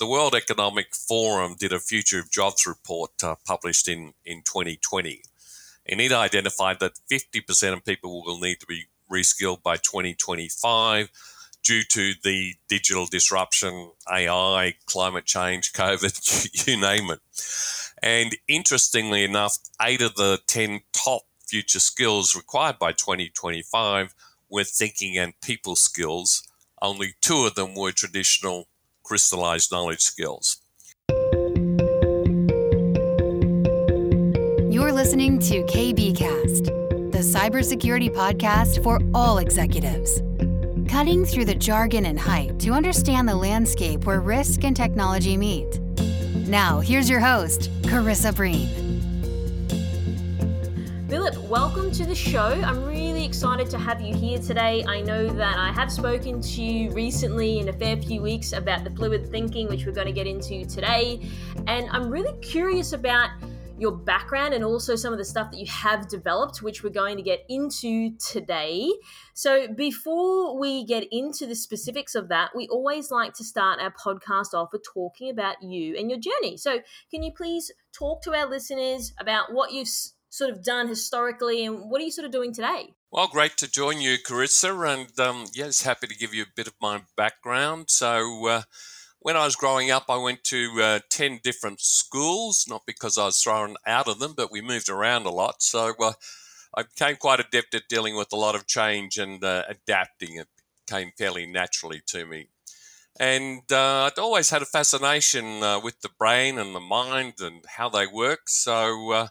[0.00, 5.22] The World Economic Forum did a Future of Jobs report uh, published in, in 2020.
[5.86, 11.10] And it identified that 50% of people will need to be reskilled by 2025
[11.62, 17.20] due to the digital disruption, AI, climate change, COVID, you name it.
[18.02, 24.12] And interestingly enough, eight of the 10 top future skills required by 2025
[24.50, 26.42] were thinking and people skills.
[26.82, 28.66] Only two of them were traditional
[29.04, 30.58] crystallized knowledge skills.
[34.70, 40.20] You're listening to KBKast, the cybersecurity podcast for all executives.
[40.90, 45.80] Cutting through the jargon and hype to understand the landscape where risk and technology meet.
[46.48, 48.93] Now, here's your host, Karissa Breen.
[51.08, 52.40] Philip, welcome to the show.
[52.64, 54.82] I'm really excited to have you here today.
[54.88, 58.84] I know that I have spoken to you recently in a fair few weeks about
[58.84, 61.20] the fluid thinking, which we're going to get into today.
[61.66, 63.28] And I'm really curious about
[63.76, 67.18] your background and also some of the stuff that you have developed, which we're going
[67.18, 68.90] to get into today.
[69.34, 73.92] So, before we get into the specifics of that, we always like to start our
[73.92, 76.56] podcast off with talking about you and your journey.
[76.56, 79.88] So, can you please talk to our listeners about what you've
[80.34, 82.92] sort of done historically and what are you sort of doing today?
[83.12, 84.92] Well, great to join you, Karissa.
[84.92, 87.86] And um, yes, happy to give you a bit of my background.
[87.88, 88.62] So, uh,
[89.20, 93.24] when I was growing up, I went to uh, 10 different schools, not because I
[93.24, 95.62] was thrown out of them, but we moved around a lot.
[95.62, 96.12] So uh,
[96.76, 100.36] I became quite adept at dealing with a lot of change and uh, adapting.
[100.36, 100.48] It
[100.86, 102.48] came fairly naturally to me.
[103.18, 107.64] And uh, I'd always had a fascination uh, with the brain and the mind and
[107.76, 108.48] how they work.
[108.48, 109.28] So uh,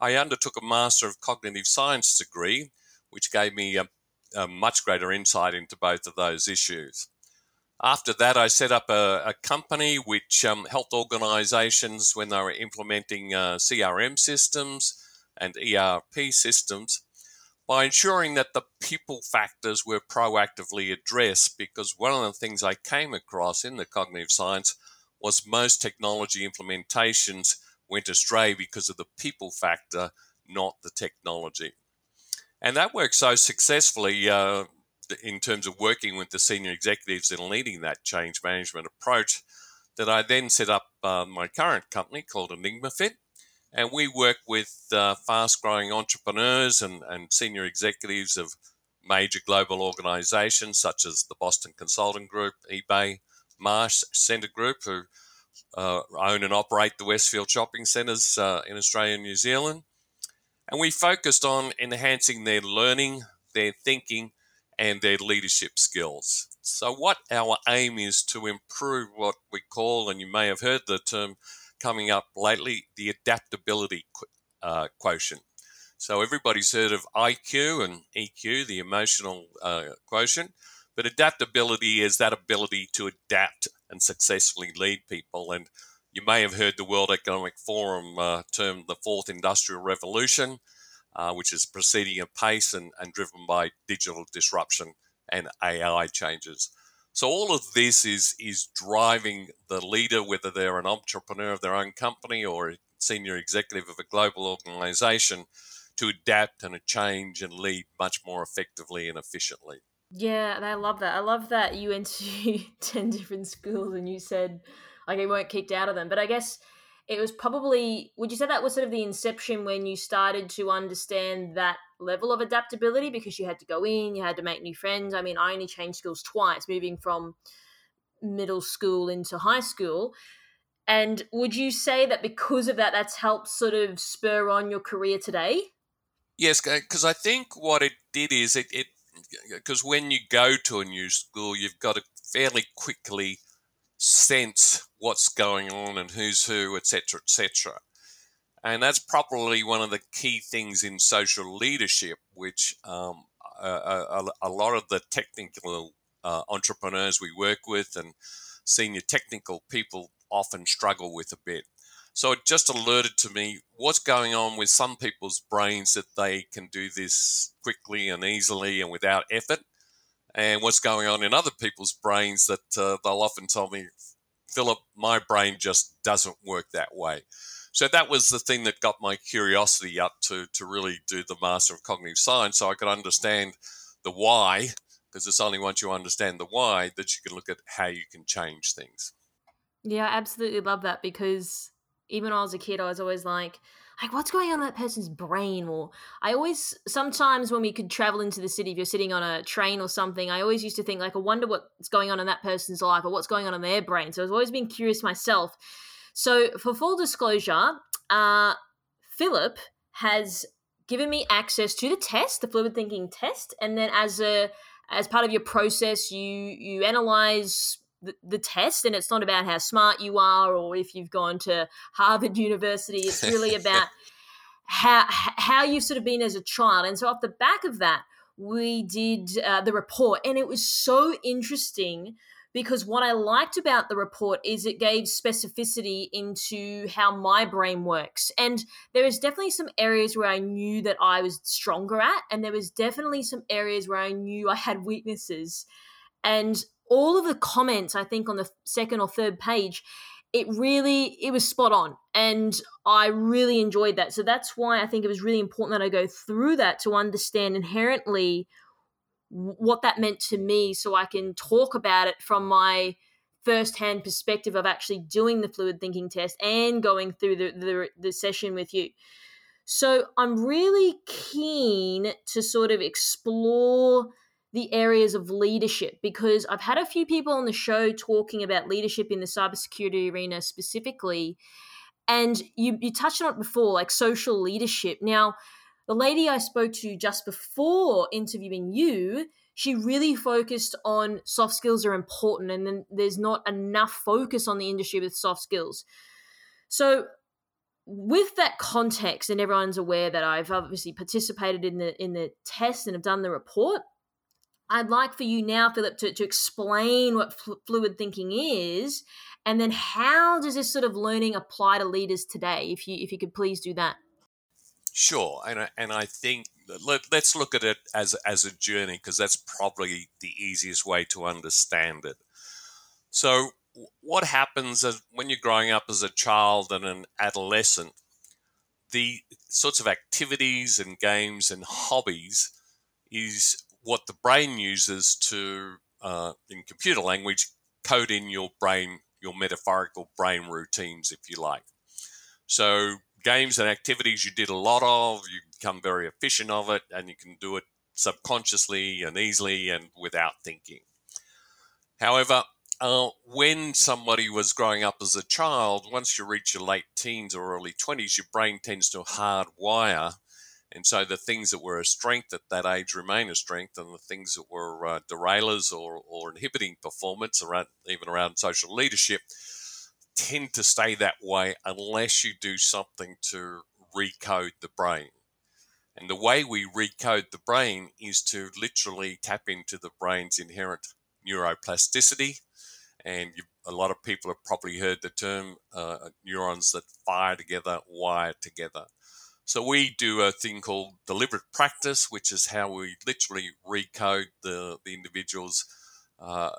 [0.00, 2.70] I undertook a Master of Cognitive Science degree,
[3.10, 3.88] which gave me a,
[4.34, 7.08] a much greater insight into both of those issues.
[7.82, 12.50] After that, I set up a, a company which um, helped organizations when they were
[12.50, 14.94] implementing uh, CRM systems
[15.36, 17.02] and ERP systems
[17.66, 21.56] by ensuring that the people factors were proactively addressed.
[21.56, 24.76] Because one of the things I came across in the cognitive science
[25.20, 27.56] was most technology implementations
[27.90, 30.10] went astray because of the people factor,
[30.48, 31.72] not the technology.
[32.62, 34.28] And that worked so successfully.
[34.28, 34.64] Uh,
[35.22, 39.42] in terms of working with the senior executives and leading that change management approach
[39.96, 43.12] that I then set up uh, my current company called EnigmaFit.
[43.72, 48.54] And we work with uh, fast growing entrepreneurs and, and senior executives of
[49.06, 53.18] major global organizations such as the Boston Consulting Group, eBay,
[53.58, 55.02] Marsh Scentre Group, who
[55.76, 59.82] uh, own and operate the Westfield shopping centres uh, in Australia and New Zealand.
[60.70, 63.22] And we focused on enhancing their learning,
[63.54, 64.32] their thinking,
[64.78, 66.48] and their leadership skills.
[66.62, 70.82] So, what our aim is to improve what we call, and you may have heard
[70.86, 71.36] the term
[71.80, 74.06] coming up lately, the adaptability
[74.62, 75.42] uh, quotient.
[75.98, 80.54] So, everybody's heard of IQ and EQ, the emotional uh, quotient,
[80.96, 85.52] but adaptability is that ability to adapt and successfully lead people.
[85.52, 85.66] And
[86.12, 90.58] you may have heard the World Economic Forum uh, term the fourth industrial revolution
[91.16, 94.94] uh, which is proceeding at pace and, and driven by digital disruption
[95.30, 96.70] and AI changes.
[97.12, 101.74] So all of this is is driving the leader, whether they're an entrepreneur of their
[101.74, 105.46] own company or a senior executive of a global organization,
[105.96, 109.78] to adapt and change and lead much more effectively and efficiently.
[110.10, 111.14] Yeah, I love that.
[111.14, 114.60] I love that you went to 10 different schools and you said,
[115.06, 116.08] like, you weren't kicked out of them.
[116.08, 116.58] But I guess
[117.10, 120.48] it was probably would you say that was sort of the inception when you started
[120.48, 124.42] to understand that level of adaptability because you had to go in you had to
[124.42, 127.34] make new friends i mean i only changed schools twice moving from
[128.22, 130.14] middle school into high school
[130.86, 134.80] and would you say that because of that that's helped sort of spur on your
[134.80, 135.60] career today
[136.38, 138.66] yes because i think what it did is it
[139.52, 142.02] because when you go to a new school you've got to
[142.32, 143.38] fairly quickly
[144.00, 147.80] sense what's going on and who's who, etc., etc.
[148.64, 153.24] And that's probably one of the key things in social leadership, which um,
[153.60, 155.92] a, a, a, lot of the technical
[156.24, 158.14] uh, entrepreneurs we work with and
[158.64, 161.64] senior technical people often struggle with a bit.
[162.12, 166.46] So it just alerted to me what's going on with some people's brains that they
[166.52, 169.60] can do this quickly and easily and without effort
[170.34, 173.86] and what's going on in other people's brains that uh, they'll often tell me,
[174.48, 177.22] Philip, my brain just doesn't work that way.
[177.72, 181.36] So that was the thing that got my curiosity up to, to really do the
[181.40, 183.54] Master of Cognitive Science so I could understand
[184.02, 184.68] the why,
[185.10, 188.02] because it's only once you understand the why that you can look at how you
[188.10, 189.12] can change things.
[189.82, 191.70] Yeah, I absolutely love that because
[192.10, 193.58] even when I was a kid, I was always like,
[194.02, 195.68] like what's going on in that person's brain?
[195.68, 195.90] Or
[196.22, 199.42] I always sometimes when we could travel into the city, if you're sitting on a
[199.42, 202.26] train or something, I always used to think like, I wonder what's going on in
[202.26, 204.12] that person's life or what's going on in their brain.
[204.12, 205.56] So I was always being curious myself.
[206.12, 207.72] So for full disclosure,
[208.08, 208.54] uh,
[209.16, 209.58] Philip
[209.92, 210.46] has
[210.88, 214.50] given me access to the test, the fluid thinking test, and then as a
[214.90, 219.44] as part of your process, you you analyze the, the test, and it's not about
[219.44, 222.98] how smart you are or if you've gone to Harvard University.
[222.98, 223.88] It's really about
[224.64, 226.86] how how you've sort of been as a child.
[226.86, 228.02] And so off the back of that,
[228.36, 232.16] we did uh, the report, and it was so interesting
[232.52, 237.84] because what I liked about the report is it gave specificity into how my brain
[237.84, 238.32] works.
[238.36, 242.42] And there was definitely some areas where I knew that I was stronger at, and
[242.42, 245.66] there was definitely some areas where I knew I had weaknesses.
[246.24, 249.82] And all of the comments, I think, on the second or third page,
[250.32, 254.86] it really it was spot on and i really enjoyed that so that's why i
[254.86, 258.46] think it was really important that i go through that to understand inherently
[259.30, 262.96] what that meant to me so I can talk about it from my
[263.44, 268.12] first-hand perspective of actually doing the fluid thinking test and going through the, the, the
[268.12, 268.90] session with you.
[269.64, 274.08] So I'm really keen to sort of explore
[274.52, 278.68] the areas of leadership because I've had a few people on the show talking about
[278.68, 281.36] leadership in the cybersecurity arena specifically.
[282.08, 284.98] And you, you touched on it before, like social leadership.
[285.00, 285.34] Now,
[285.86, 291.84] the lady I spoke to just before interviewing you, she really focused on soft skills
[291.84, 295.84] are important, and then there's not enough focus on the industry with soft skills.
[296.68, 297.06] So,
[297.86, 302.86] with that context, and everyone's aware that I've obviously participated in the in the test
[302.86, 303.82] and have done the report.
[304.70, 309.02] I'd like for you now, Philip, to, to explain what fl- fluid thinking is,
[309.44, 312.70] and then how does this sort of learning apply to leaders today?
[312.70, 313.96] If you if you could please do that.
[314.92, 316.46] Sure, and I, and I think
[316.86, 321.04] let, us look at it as as a journey because that's probably the easiest way
[321.06, 322.16] to understand it.
[323.10, 323.50] So,
[324.02, 327.92] what happens when you're growing up as a child and an adolescent?
[328.92, 332.52] The sorts of activities and games and hobbies
[333.10, 337.48] is what the brain uses to, uh, in computer language,
[337.84, 341.64] code in your brain, your metaphorical brain routines, if you like.
[342.46, 346.82] So games and activities you did a lot of, you become very efficient of it,
[346.90, 350.80] and you can do it subconsciously and easily and without thinking.
[351.98, 352.44] However,
[352.80, 357.34] uh, when somebody was growing up as a child, once you reach your late teens
[357.34, 360.14] or early 20s, your brain tends to hardwire.
[360.72, 363.92] And so the things that were a strength at that age remain a strength, and
[363.92, 369.22] the things that were uh, derailers or, or inhibiting performance, around, even around social leadership,
[370.14, 373.62] tend to stay that way unless you do something to
[373.96, 375.08] recode the brain.
[375.96, 380.86] And the way we recode the brain is to literally tap into the brain's inherent
[381.28, 382.40] neuroplasticity.
[383.04, 387.34] And you, a lot of people have probably heard the term uh, neurons that fire
[387.34, 388.84] together, wire together.
[389.50, 394.76] So we do a thing called deliberate practice, which is how we literally recode the,
[394.84, 395.64] the individual's
[396.20, 396.50] uh,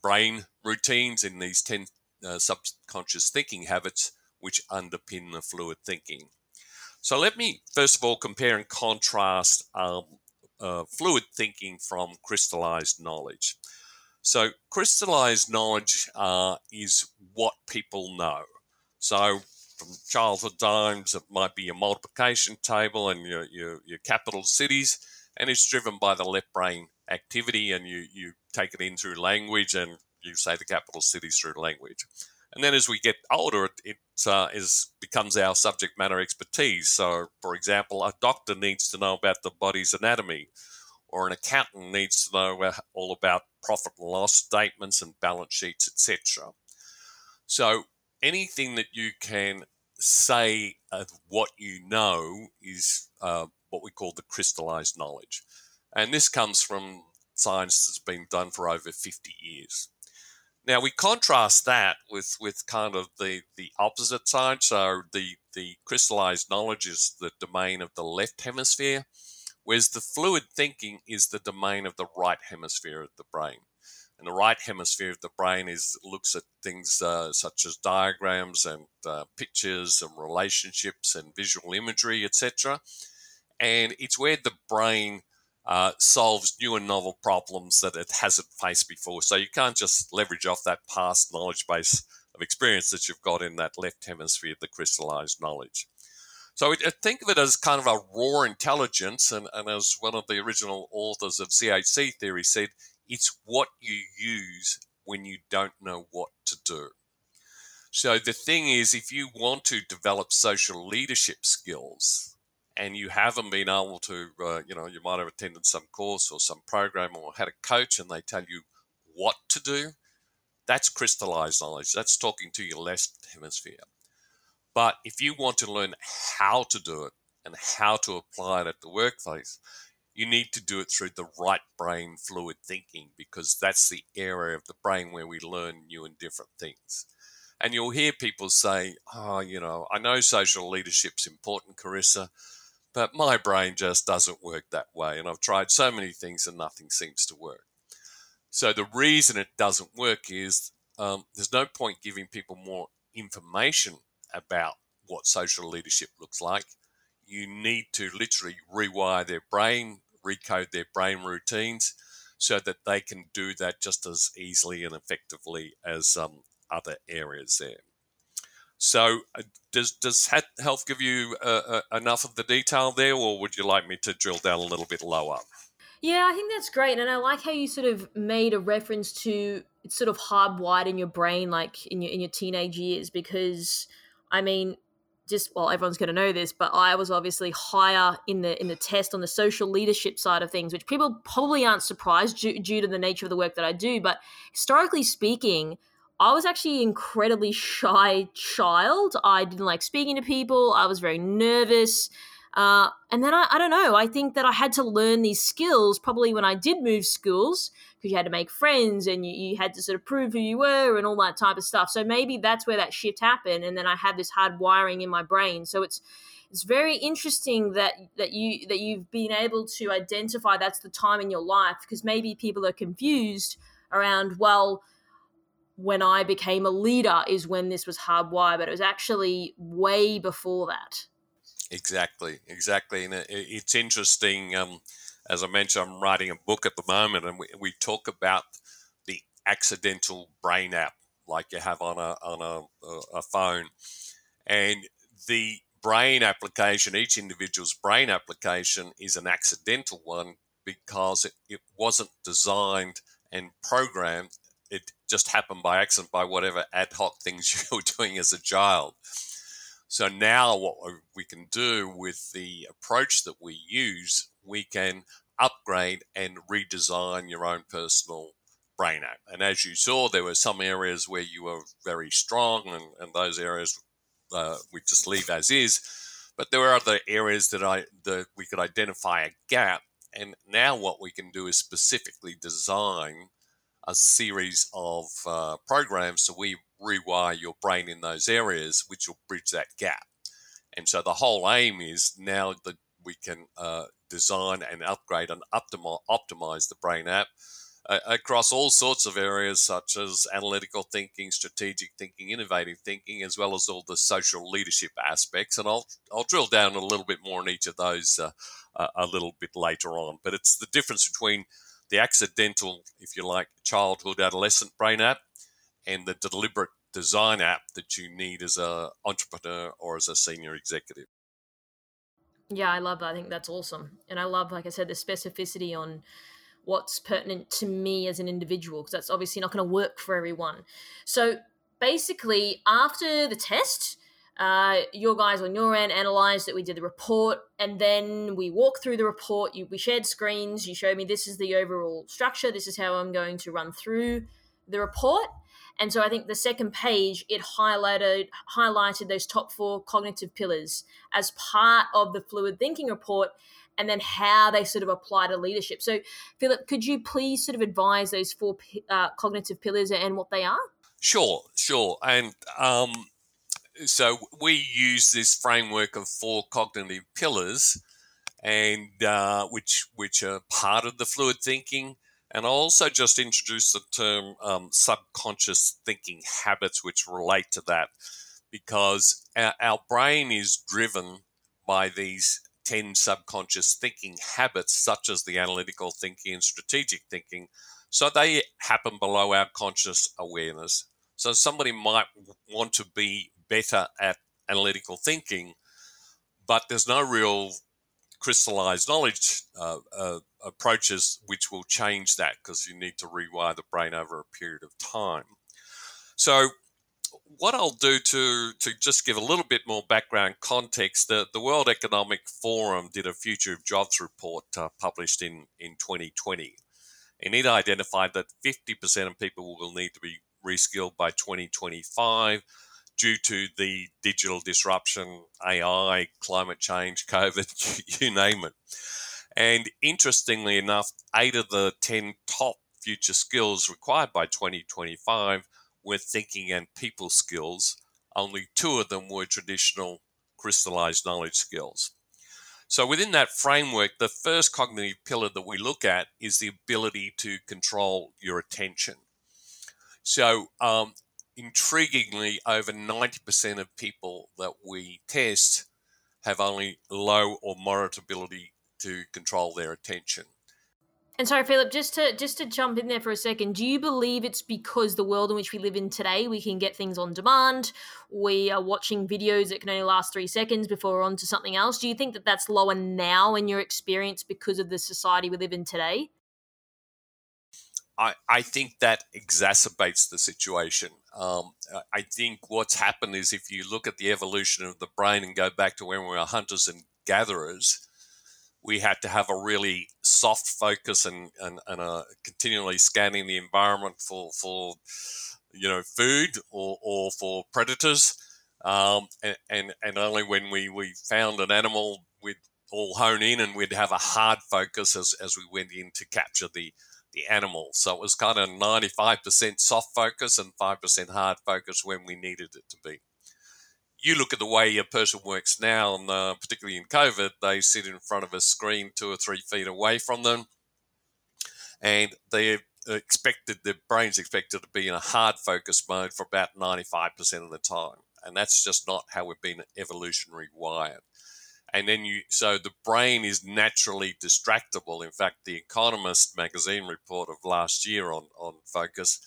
[0.00, 1.86] brain routines in these 10
[2.24, 6.28] uh, subconscious thinking habits which underpin the fluid thinking.
[7.00, 10.04] So let me first of all compare and contrast um,
[10.60, 13.56] uh, fluid thinking from crystallized knowledge.
[14.20, 18.42] So crystallized knowledge uh, is what people know.
[19.00, 19.40] So
[19.82, 24.98] from childhood times, it might be your multiplication table and your, your, your capital cities,
[25.36, 29.20] and it's driven by the left brain activity, and you, you take it in through
[29.20, 32.06] language and you say the capital cities through language.
[32.54, 33.96] And then as we get older, it, it
[34.26, 36.88] uh, is, becomes our subject matter expertise.
[36.88, 40.48] So, for example, a doctor needs to know about the body's anatomy,
[41.08, 45.88] or an accountant needs to know all about profit and loss statements and balance sheets,
[45.88, 46.50] etc.
[47.46, 47.84] So,
[48.22, 49.64] anything that you can
[49.98, 55.42] say of what you know is uh, what we call the crystallized knowledge.
[55.94, 57.02] And this comes from
[57.34, 59.88] science that's been done for over 50 years.
[60.66, 64.62] Now we contrast that with, with kind of the, the opposite side.
[64.62, 69.06] So the, the crystallized knowledge is the domain of the left hemisphere,
[69.64, 73.58] whereas the fluid thinking is the domain of the right hemisphere of the brain.
[74.24, 78.86] The right hemisphere of the brain is looks at things uh, such as diagrams and
[79.06, 82.80] uh, pictures and relationships and visual imagery, etc.
[83.60, 85.22] And it's where the brain
[85.66, 89.22] uh, solves new and novel problems that it hasn't faced before.
[89.22, 93.42] So you can't just leverage off that past knowledge base of experience that you've got
[93.42, 95.86] in that left hemisphere, of the crystallized knowledge.
[96.54, 100.14] So we think of it as kind of a raw intelligence, and, and as one
[100.14, 102.70] of the original authors of CHC theory said,
[103.08, 106.90] it's what you use when you don't know what to do.
[107.90, 112.36] So the thing is, if you want to develop social leadership skills
[112.74, 116.30] and you haven't been able to, uh, you know, you might have attended some course
[116.30, 118.62] or some program or had a coach and they tell you
[119.14, 119.90] what to do,
[120.66, 121.92] that's crystallized knowledge.
[121.92, 123.76] That's talking to your left hemisphere.
[124.74, 125.94] But if you want to learn
[126.38, 127.12] how to do it
[127.44, 129.58] and how to apply it at the workplace,
[130.14, 134.56] you need to do it through the right brain fluid thinking because that's the area
[134.56, 137.06] of the brain where we learn new and different things.
[137.60, 142.28] And you'll hear people say, oh, you know, I know social leadership's important, Karissa,
[142.92, 145.18] but my brain just doesn't work that way.
[145.18, 147.62] And I've tried so many things and nothing seems to work.
[148.50, 153.94] So the reason it doesn't work is um, there's no point giving people more information
[154.34, 154.74] about
[155.06, 156.64] what social leadership looks like.
[157.32, 161.94] You need to literally rewire their brain, recode their brain routines
[162.36, 167.56] so that they can do that just as easily and effectively as um, other areas
[167.58, 167.78] there.
[168.76, 170.28] So, uh, does does
[170.60, 173.96] health give you uh, uh, enough of the detail there, or would you like me
[174.02, 175.38] to drill down a little bit lower?
[176.02, 179.12] Yeah, I think that's great, and I like how you sort of made a reference
[179.22, 183.08] to it's sort of hardwired in your brain, like in your in your teenage years,
[183.08, 183.86] because
[184.32, 184.76] I mean,
[185.32, 188.68] just well everyone's going to know this but i was obviously higher in the in
[188.68, 192.60] the test on the social leadership side of things which people probably aren't surprised due,
[192.60, 194.18] due to the nature of the work that i do but
[194.52, 195.76] historically speaking
[196.20, 199.16] I was actually an incredibly shy child.
[199.24, 200.72] I didn't like speaking to people.
[200.72, 202.10] I was very nervous.
[202.54, 203.96] Uh, and then I, I don't know.
[203.96, 207.72] I think that I had to learn these skills probably when I did move schools
[208.02, 210.40] because you had to make friends and you, you had to sort of prove who
[210.40, 211.88] you were and all that type of stuff.
[211.88, 213.62] So maybe that's where that shift happened.
[213.62, 215.64] And then I had this hard wiring in my brain.
[215.64, 216.02] So it's
[216.50, 221.20] it's very interesting that that you that you've been able to identify that's the time
[221.20, 223.56] in your life because maybe people are confused
[223.92, 224.82] around well
[225.76, 230.18] when I became a leader is when this was hardwired, but it was actually way
[230.18, 231.06] before that.
[231.70, 233.04] Exactly, exactly.
[233.04, 234.54] And it's interesting.
[234.54, 234.80] Um,
[235.28, 238.44] as I mentioned, I'm writing a book at the moment, and we, we talk about
[239.06, 240.94] the accidental brain app,
[241.26, 243.66] like you have on a on a, a phone,
[244.46, 244.84] and
[245.28, 246.96] the brain application.
[246.96, 253.00] Each individual's brain application is an accidental one because it, it wasn't designed
[253.32, 254.30] and programmed
[254.72, 258.40] it just happened by accident by whatever ad hoc things you were doing as a
[258.40, 258.94] child.
[259.86, 260.76] So now, what
[261.14, 265.04] we can do with the approach that we use, we can
[265.38, 268.30] upgrade and redesign your own personal
[268.76, 269.18] brain app.
[269.28, 273.12] And as you saw, there were some areas where you were very strong, and, and
[273.14, 273.78] those areas
[274.32, 275.80] uh, we just leave as is.
[276.36, 279.82] But there were other areas that I that we could identify a gap,
[280.14, 283.28] and now what we can do is specifically design
[283.86, 289.18] a series of uh, programs so we rewire your brain in those areas, which will
[289.28, 290.04] bridge that gap.
[290.76, 295.42] And so the whole aim is now that we can uh, design and upgrade and
[295.54, 297.28] optimize the brain app
[297.88, 303.38] uh, across all sorts of areas such as analytical thinking, strategic thinking, innovative thinking, as
[303.38, 305.56] well as all the social leadership aspects.
[305.58, 308.30] And I'll I'll drill down a little bit more on each of those uh,
[308.94, 310.18] a little bit later on.
[310.22, 311.46] But it's the difference between
[311.90, 315.18] the accidental, if you like, childhood adolescent brain app
[315.86, 320.54] and the deliberate design app that you need as a entrepreneur or as a senior
[320.54, 321.06] executive.
[322.54, 323.06] Yeah, I love that.
[323.06, 323.98] I think that's awesome.
[324.08, 326.02] And I love, like I said, the specificity on
[326.64, 330.14] what's pertinent to me as an individual, because that's obviously not going to work for
[330.14, 330.64] everyone.
[331.04, 331.38] So
[331.80, 333.98] basically, after the test,
[334.38, 338.50] uh, your guys on your end analyzed that we did the report and then we
[338.50, 342.04] walked through the report you, we shared screens you showed me this is the overall
[342.08, 344.24] structure this is how i'm going to run through
[344.66, 345.26] the report
[345.78, 350.84] and so i think the second page it highlighted highlighted those top four cognitive pillars
[351.12, 353.30] as part of the fluid thinking report
[353.78, 355.98] and then how they sort of apply to leadership so
[356.38, 358.56] philip could you please sort of advise those four
[358.90, 360.58] uh, cognitive pillars and what they are
[361.00, 362.92] sure sure and um
[363.86, 367.80] so we use this framework of four cognitive pillars,
[368.42, 371.96] and uh, which which are part of the fluid thinking.
[372.34, 377.90] And I also just introduced the term um, subconscious thinking habits, which relate to that,
[378.50, 381.18] because our, our brain is driven
[381.66, 387.48] by these 10 subconscious thinking habits, such as the analytical thinking and strategic thinking.
[387.90, 390.86] So they happen below our conscious awareness.
[391.16, 392.06] So somebody might
[392.48, 394.16] want to be better at
[394.48, 395.52] analytical thinking,
[396.46, 397.52] but there's no real
[398.22, 403.64] crystallized knowledge uh, uh, approaches which will change that because you need to rewire the
[403.70, 405.24] brain over a period of time.
[406.16, 406.50] So,
[407.38, 411.40] what I'll do to to just give a little bit more background context, the, the
[411.40, 416.54] World Economic Forum did a Future of Jobs report uh, published in, in 2020.
[417.24, 422.42] And it identified that 50% of people will need to be reskilled by 2025
[422.98, 428.52] due to the digital disruption, AI, climate change, COVID, you name it.
[429.36, 435.48] And interestingly enough, eight of the 10 top future skills required by 2025
[435.84, 437.76] were thinking and people skills.
[438.14, 440.02] Only two of them were traditional
[440.36, 441.92] crystallized knowledge skills.
[442.68, 447.12] So, within that framework, the first cognitive pillar that we look at is the ability
[447.18, 448.94] to control your attention.
[450.02, 450.94] So, um,
[451.38, 455.66] intriguingly, over 90% of people that we test
[456.24, 460.24] have only low or moderate ability to control their attention.
[461.18, 463.78] And sorry, Philip, just to just to jump in there for a second, do you
[463.78, 466.96] believe it's because the world in which we live in today, we can get things
[466.96, 467.72] on demand,
[468.10, 471.54] we are watching videos that can only last three seconds before we're on to something
[471.54, 471.78] else?
[471.78, 475.36] Do you think that that's lower now in your experience because of the society we
[475.36, 476.08] live in today?
[478.02, 480.88] I, I think that exacerbates the situation.
[481.16, 481.52] Um,
[481.94, 485.36] I think what's happened is if you look at the evolution of the brain and
[485.36, 487.86] go back to when we were hunters and gatherers,
[488.60, 493.36] we had to have a really soft focus and, and, and a continually scanning the
[493.36, 494.74] environment for, for
[495.52, 498.16] you know food or, or for predators.
[498.64, 502.36] Um, and, and, and only when we, we found an animal we'd
[502.72, 506.06] all hone in and we'd have a hard focus as, as we went in to
[506.08, 506.72] capture the,
[507.12, 507.70] the animal.
[507.72, 512.50] So it was kind of 95% soft focus and 5% hard focus when we needed
[512.54, 513.00] it to be.
[514.02, 517.60] You look at the way a person works now, and uh, particularly in COVID, they
[517.60, 520.46] sit in front of a screen two or three feet away from them,
[521.80, 526.48] and they're expected, their brain's expected to be in a hard focus mode for about
[526.58, 527.10] 95%
[527.44, 527.98] of the time.
[528.24, 531.00] And that's just not how we've been evolutionary wired
[531.72, 535.04] and then you so the brain is naturally distractible.
[535.04, 539.20] In fact the economist magazine report of last year on on focus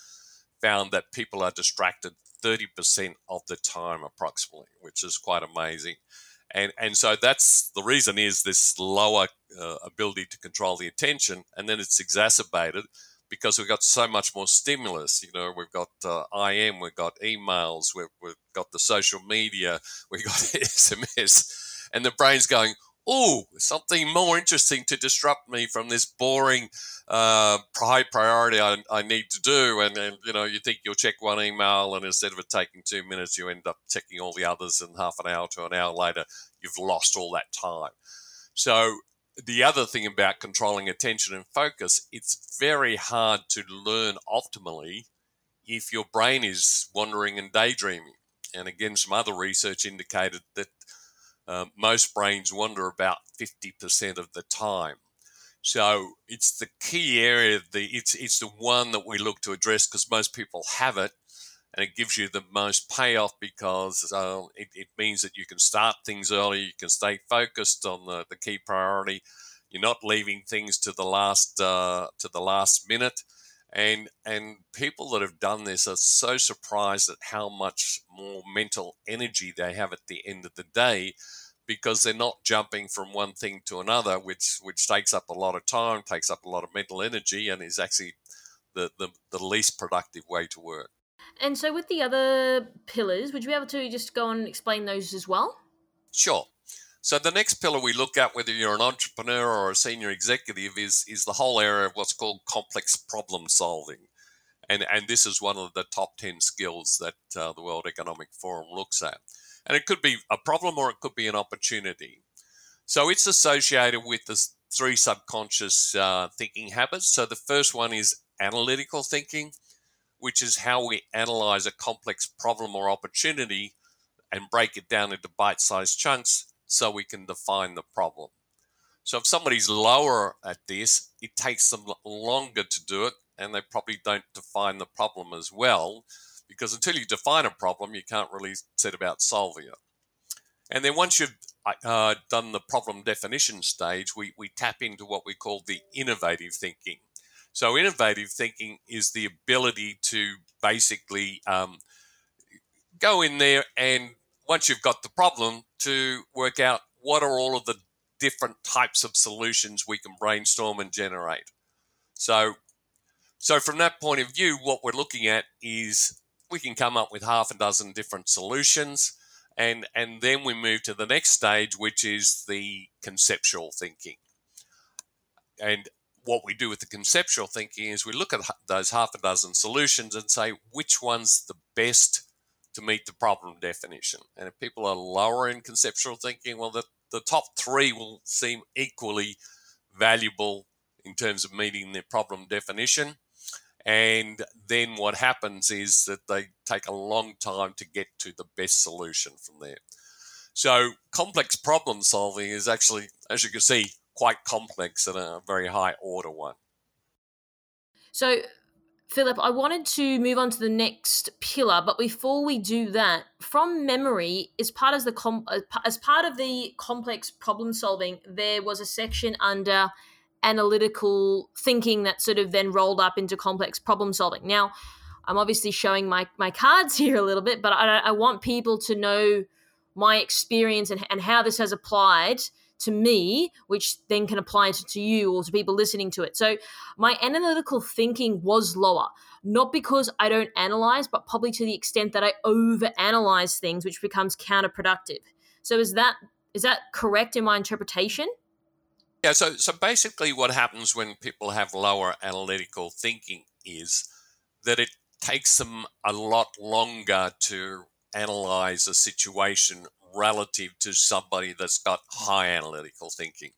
[0.61, 5.95] found that people are distracted 30% of the time approximately which is quite amazing.
[6.53, 9.27] And and so that's the reason is this lower
[9.59, 12.85] uh, ability to control the attention and then it's exacerbated
[13.27, 15.23] because we've got so much more stimulus.
[15.23, 19.79] You know, we've got uh, IM, we've got emails, we've, we've got the social media,
[20.11, 21.64] we've got SMS
[21.95, 22.73] and the brain's going,
[23.07, 26.69] oh, something more interesting to disrupt me from this boring
[27.07, 29.79] uh, high priority I, I, need to do.
[29.79, 32.81] And then, you know, you think you'll check one email, and instead of it taking
[32.83, 35.73] two minutes, you end up checking all the others, and half an hour to an
[35.73, 36.25] hour later,
[36.61, 37.91] you've lost all that time.
[38.53, 38.97] So,
[39.45, 45.03] the other thing about controlling attention and focus, it's very hard to learn optimally
[45.65, 48.13] if your brain is wandering and daydreaming.
[48.55, 50.67] And again, some other research indicated that
[51.47, 54.95] uh, most brains wander about 50% of the time.
[55.61, 57.59] So it's the key area.
[57.71, 61.11] The it's it's the one that we look to address because most people have it,
[61.73, 65.57] and it gives you the most payoff because uh, it, it, means that you can
[65.57, 69.23] start things early, you can stay focused on the, the key priority.
[69.71, 73.23] You're not leaving things to the last uh, to the last minute,
[73.75, 78.95] and and people that have done this are so surprised at how much more mental
[79.07, 81.13] energy they have at the end of the day
[81.67, 85.55] because they're not jumping from one thing to another, which which takes up a lot
[85.55, 88.13] of time, takes up a lot of mental energy, and is actually
[88.75, 90.89] the, the, the least productive way to work.
[91.41, 94.85] And so, with the other pillars, would you be able to just go and explain
[94.85, 95.57] those as well?
[96.13, 96.45] Sure.
[97.05, 100.71] So the next pillar we look at, whether you're an entrepreneur or a senior executive,
[100.75, 104.07] is is the whole area of what's called complex problem solving,
[104.67, 108.29] and and this is one of the top ten skills that uh, the World Economic
[108.33, 109.19] Forum looks at.
[109.67, 112.23] And it could be a problem or it could be an opportunity.
[112.87, 114.43] So it's associated with the
[114.75, 117.13] three subconscious uh, thinking habits.
[117.13, 119.51] So the first one is analytical thinking,
[120.17, 123.75] which is how we analyze a complex problem or opportunity
[124.31, 128.29] and break it down into bite sized chunks so we can define the problem.
[129.03, 133.61] So if somebody's lower at this, it takes them longer to do it and they
[133.69, 136.05] probably don't define the problem as well
[136.47, 139.75] because until you define a problem, you can't really set about solving it.
[140.71, 141.37] And then once you've
[141.83, 146.53] uh, done the problem definition stage, we, we tap into what we call the innovative
[146.53, 146.97] thinking.
[147.51, 151.77] So, innovative thinking is the ability to basically um,
[152.99, 154.11] go in there and
[154.47, 157.75] once you've got the problem, to work out what are all of the
[158.19, 161.51] different types of solutions we can brainstorm and generate.
[162.13, 162.55] So,
[163.37, 167.09] so from that point of view, what we're looking at is we can come up
[167.11, 169.13] with half a dozen different solutions,
[169.57, 174.15] and and then we move to the next stage, which is the conceptual thinking.
[175.61, 175.89] And
[176.23, 179.53] what we do with the conceptual thinking is we look at those half a dozen
[179.53, 182.23] solutions and say which one's the best
[182.75, 184.21] to meet the problem definition.
[184.37, 188.61] And if people are lower in conceptual thinking, well, the, the top three will seem
[188.75, 189.37] equally
[189.97, 190.67] valuable
[191.03, 193.15] in terms of meeting their problem definition.
[193.85, 198.45] And then what happens is that they take a long time to get to the
[198.57, 199.77] best solution from there.
[200.53, 205.67] So complex problem solving is actually, as you can see, quite complex and a very
[205.67, 206.55] high order one.
[208.11, 208.37] So
[209.15, 213.23] Philip, I wanted to move on to the next pillar, but before we do that,
[213.39, 218.19] from memory, as part of the com- uh, as part of the complex problem solving,
[218.27, 219.87] there was a section under
[220.43, 224.45] analytical thinking that sort of then rolled up into complex problem solving.
[224.45, 224.73] Now,
[225.23, 228.77] I'm obviously showing my my cards here a little bit, but I, I want people
[228.79, 229.45] to know
[229.95, 232.41] my experience and, and how this has applied
[232.79, 236.35] to me, which then can apply to, to you or to people listening to it.
[236.35, 236.57] So
[236.97, 239.07] my analytical thinking was lower,
[239.43, 244.01] not because I don't analyze, but probably to the extent that I overanalyze things, which
[244.01, 245.19] becomes counterproductive.
[245.61, 246.15] So is that
[246.53, 248.27] is that correct in my interpretation?
[249.23, 254.07] Yeah, so so basically what happens when people have lower analytical thinking is
[254.65, 254.89] that it
[255.21, 262.47] takes them a lot longer to analyze a situation relative to somebody that's got high
[262.47, 263.51] analytical thinking.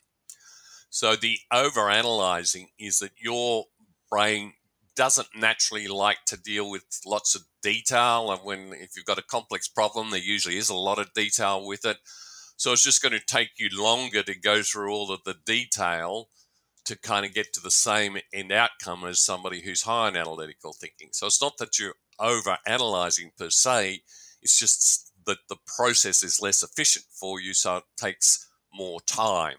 [0.89, 3.65] So the over analyzing is that your
[4.09, 4.53] brain
[4.95, 9.23] doesn't naturally like to deal with lots of detail and when if you've got a
[9.23, 11.97] complex problem there usually is a lot of detail with it
[12.55, 16.29] so it's just going to take you longer to go through all of the detail
[16.83, 20.73] to kind of get to the same end outcome as somebody who's high in analytical
[20.73, 24.01] thinking so it's not that you're over analyzing per se
[24.41, 29.57] it's just the, the process is less efficient for you, so it takes more time.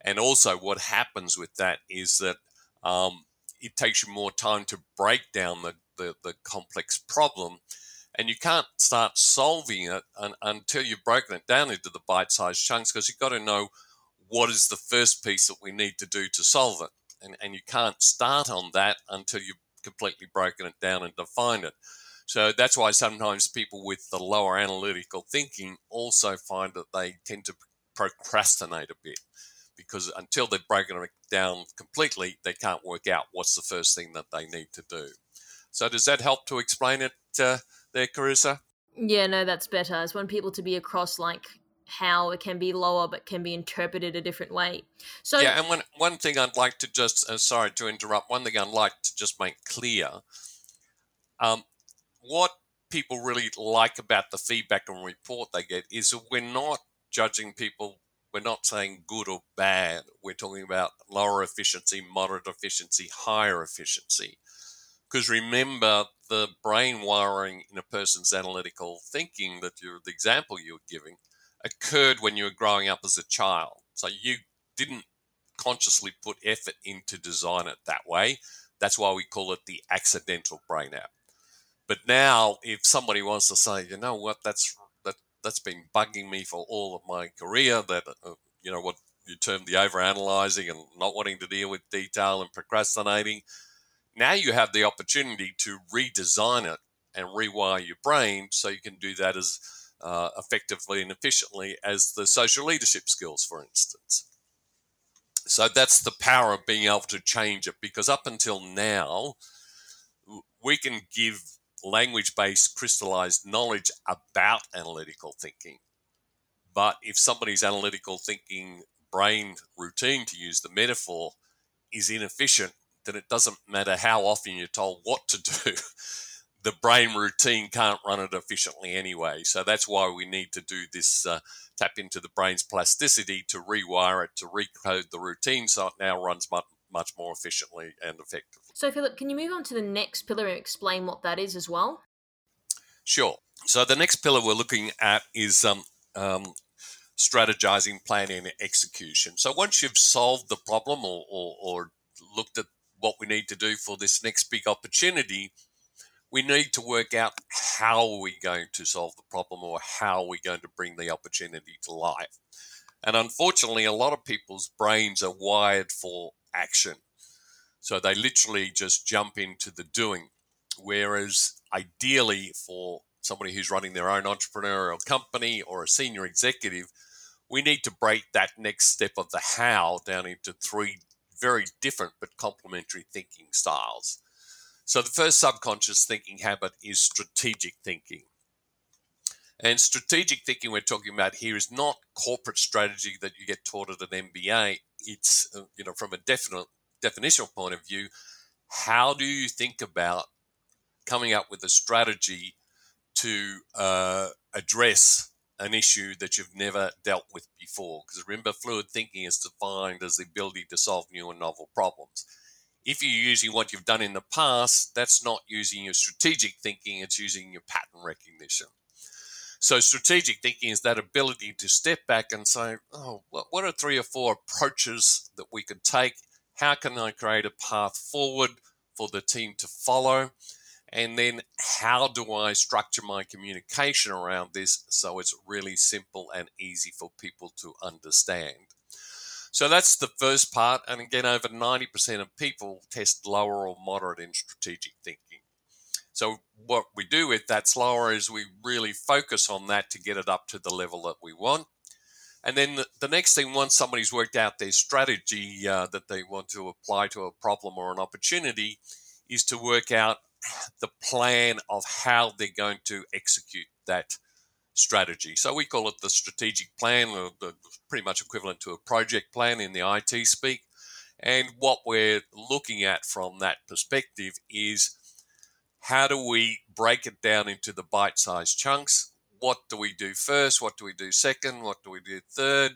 [0.00, 2.36] And also, what happens with that is that
[2.82, 3.24] um,
[3.60, 7.58] it takes you more time to break down the, the, the complex problem.
[8.16, 12.32] And you can't start solving it un, until you've broken it down into the bite
[12.32, 13.68] sized chunks because you've got to know
[14.28, 16.90] what is the first piece that we need to do to solve it.
[17.22, 21.64] And, and you can't start on that until you've completely broken it down and defined
[21.64, 21.74] it.
[22.26, 27.44] So that's why sometimes people with the lower analytical thinking also find that they tend
[27.46, 27.54] to
[27.94, 29.20] procrastinate a bit
[29.76, 34.12] because until they've broken it down completely, they can't work out what's the first thing
[34.14, 35.08] that they need to do.
[35.70, 37.58] So does that help to explain it uh,
[37.92, 38.60] there, Karissa?
[38.96, 39.96] Yeah, no, that's better.
[39.96, 41.44] I just want people to be across like
[41.86, 44.82] how it can be lower but can be interpreted a different way.
[45.22, 48.30] So yeah, and one one thing I'd like to just uh, sorry to interrupt.
[48.30, 50.08] One thing I'd like to just make clear.
[51.40, 51.64] Um,
[52.26, 52.50] what
[52.90, 56.78] people really like about the feedback and report they get is that we're not
[57.10, 58.00] judging people.
[58.32, 60.02] We're not saying good or bad.
[60.22, 64.38] We're talking about lower efficiency, moderate efficiency, higher efficiency.
[65.10, 70.74] Because remember, the brain wiring in a person's analytical thinking that you're the example you
[70.74, 71.16] were giving
[71.64, 73.78] occurred when you were growing up as a child.
[73.94, 74.36] So you
[74.76, 75.04] didn't
[75.56, 78.38] consciously put effort into design it that way.
[78.80, 81.10] That's why we call it the accidental brain app.
[81.86, 86.30] But now, if somebody wants to say, you know what, that's that that's been bugging
[86.30, 90.70] me for all of my career, that uh, you know what you term the overanalyzing
[90.70, 93.42] and not wanting to deal with detail and procrastinating.
[94.16, 96.78] Now you have the opportunity to redesign it
[97.14, 99.58] and rewire your brain so you can do that as
[100.00, 104.26] uh, effectively and efficiently as the social leadership skills, for instance.
[105.46, 109.34] So that's the power of being able to change it because up until now,
[110.62, 111.42] we can give
[111.84, 115.78] language based crystallized knowledge about analytical thinking.
[116.74, 121.32] But if somebody's analytical thinking brain routine, to use the metaphor,
[121.92, 122.72] is inefficient,
[123.04, 125.72] then it doesn't matter how often you're told what to do.
[126.64, 129.42] the brain routine can't run it efficiently anyway.
[129.44, 131.40] So that's why we need to do this uh,
[131.76, 136.20] tap into the brain's plasticity to rewire it, to recode the routine so it now
[136.20, 136.64] runs much,
[136.94, 138.62] much more efficiently and effectively.
[138.72, 141.56] So, Philip, can you move on to the next pillar and explain what that is
[141.56, 142.00] as well?
[143.04, 143.36] Sure.
[143.66, 145.82] So, the next pillar we're looking at is um,
[146.14, 146.54] um,
[147.18, 149.34] strategizing, planning, and execution.
[149.36, 151.90] So, once you've solved the problem or, or, or
[152.36, 152.66] looked at
[152.98, 155.52] what we need to do for this next big opportunity,
[156.32, 157.32] we need to work out
[157.78, 160.96] how are we going to solve the problem or how are we going to bring
[160.96, 162.38] the opportunity to life.
[163.04, 166.94] And unfortunately, a lot of people's brains are wired for action.
[167.80, 170.28] So they literally just jump into the doing.
[170.78, 176.86] Whereas ideally, for somebody who's running their own entrepreneurial company or a senior executive,
[177.50, 180.98] we need to break that next step of the how down into three
[181.40, 184.18] very different but complementary thinking styles.
[184.84, 188.24] So the first subconscious thinking habit is strategic thinking.
[189.60, 193.88] And strategic thinking we're talking about here is not corporate strategy that you get taught
[193.88, 194.78] at an MBA.
[195.06, 196.66] It's, uh, you know, from a definite
[197.04, 198.08] definitional point of view,
[198.86, 200.24] how do you think about
[201.06, 202.56] coming up with a strategy
[203.16, 208.02] to uh, address an issue that you've never dealt with before?
[208.06, 212.24] Because remember, fluid thinking is defined as the ability to solve new and novel problems.
[212.84, 217.00] If you're using what you've done in the past, that's not using your strategic thinking,
[217.00, 218.66] it's using your pattern recognition.
[219.64, 223.96] So, strategic thinking is that ability to step back and say, oh, what are three
[223.96, 226.16] or four approaches that we could take?
[226.56, 228.50] How can I create a path forward
[228.94, 230.32] for the team to follow?
[230.92, 231.40] And then,
[231.80, 237.12] how do I structure my communication around this so it's really simple and easy for
[237.18, 238.74] people to understand?
[239.50, 240.82] So that's the first part.
[240.86, 245.23] And again, over 90% of people test lower or moderate in strategic thinking.
[246.14, 250.16] So what we do with that slower is we really focus on that to get
[250.16, 251.66] it up to the level that we want.
[252.44, 256.48] And then the, next thing, once somebody's worked out their strategy uh, that they want
[256.50, 258.78] to apply to a problem or an opportunity,
[259.28, 260.18] is to work out
[260.80, 264.18] the plan of how they're going to execute that
[264.74, 265.34] strategy.
[265.36, 267.54] So we call it the strategic plan, or the,
[267.88, 270.60] pretty much equivalent to a project plan in the IT speak.
[271.18, 274.96] And what we're looking at from that perspective is
[275.84, 279.12] how do we break it down into the bite sized chunks?
[279.38, 280.62] What do we do first?
[280.62, 281.60] What do we do second?
[281.60, 282.72] What do we do third?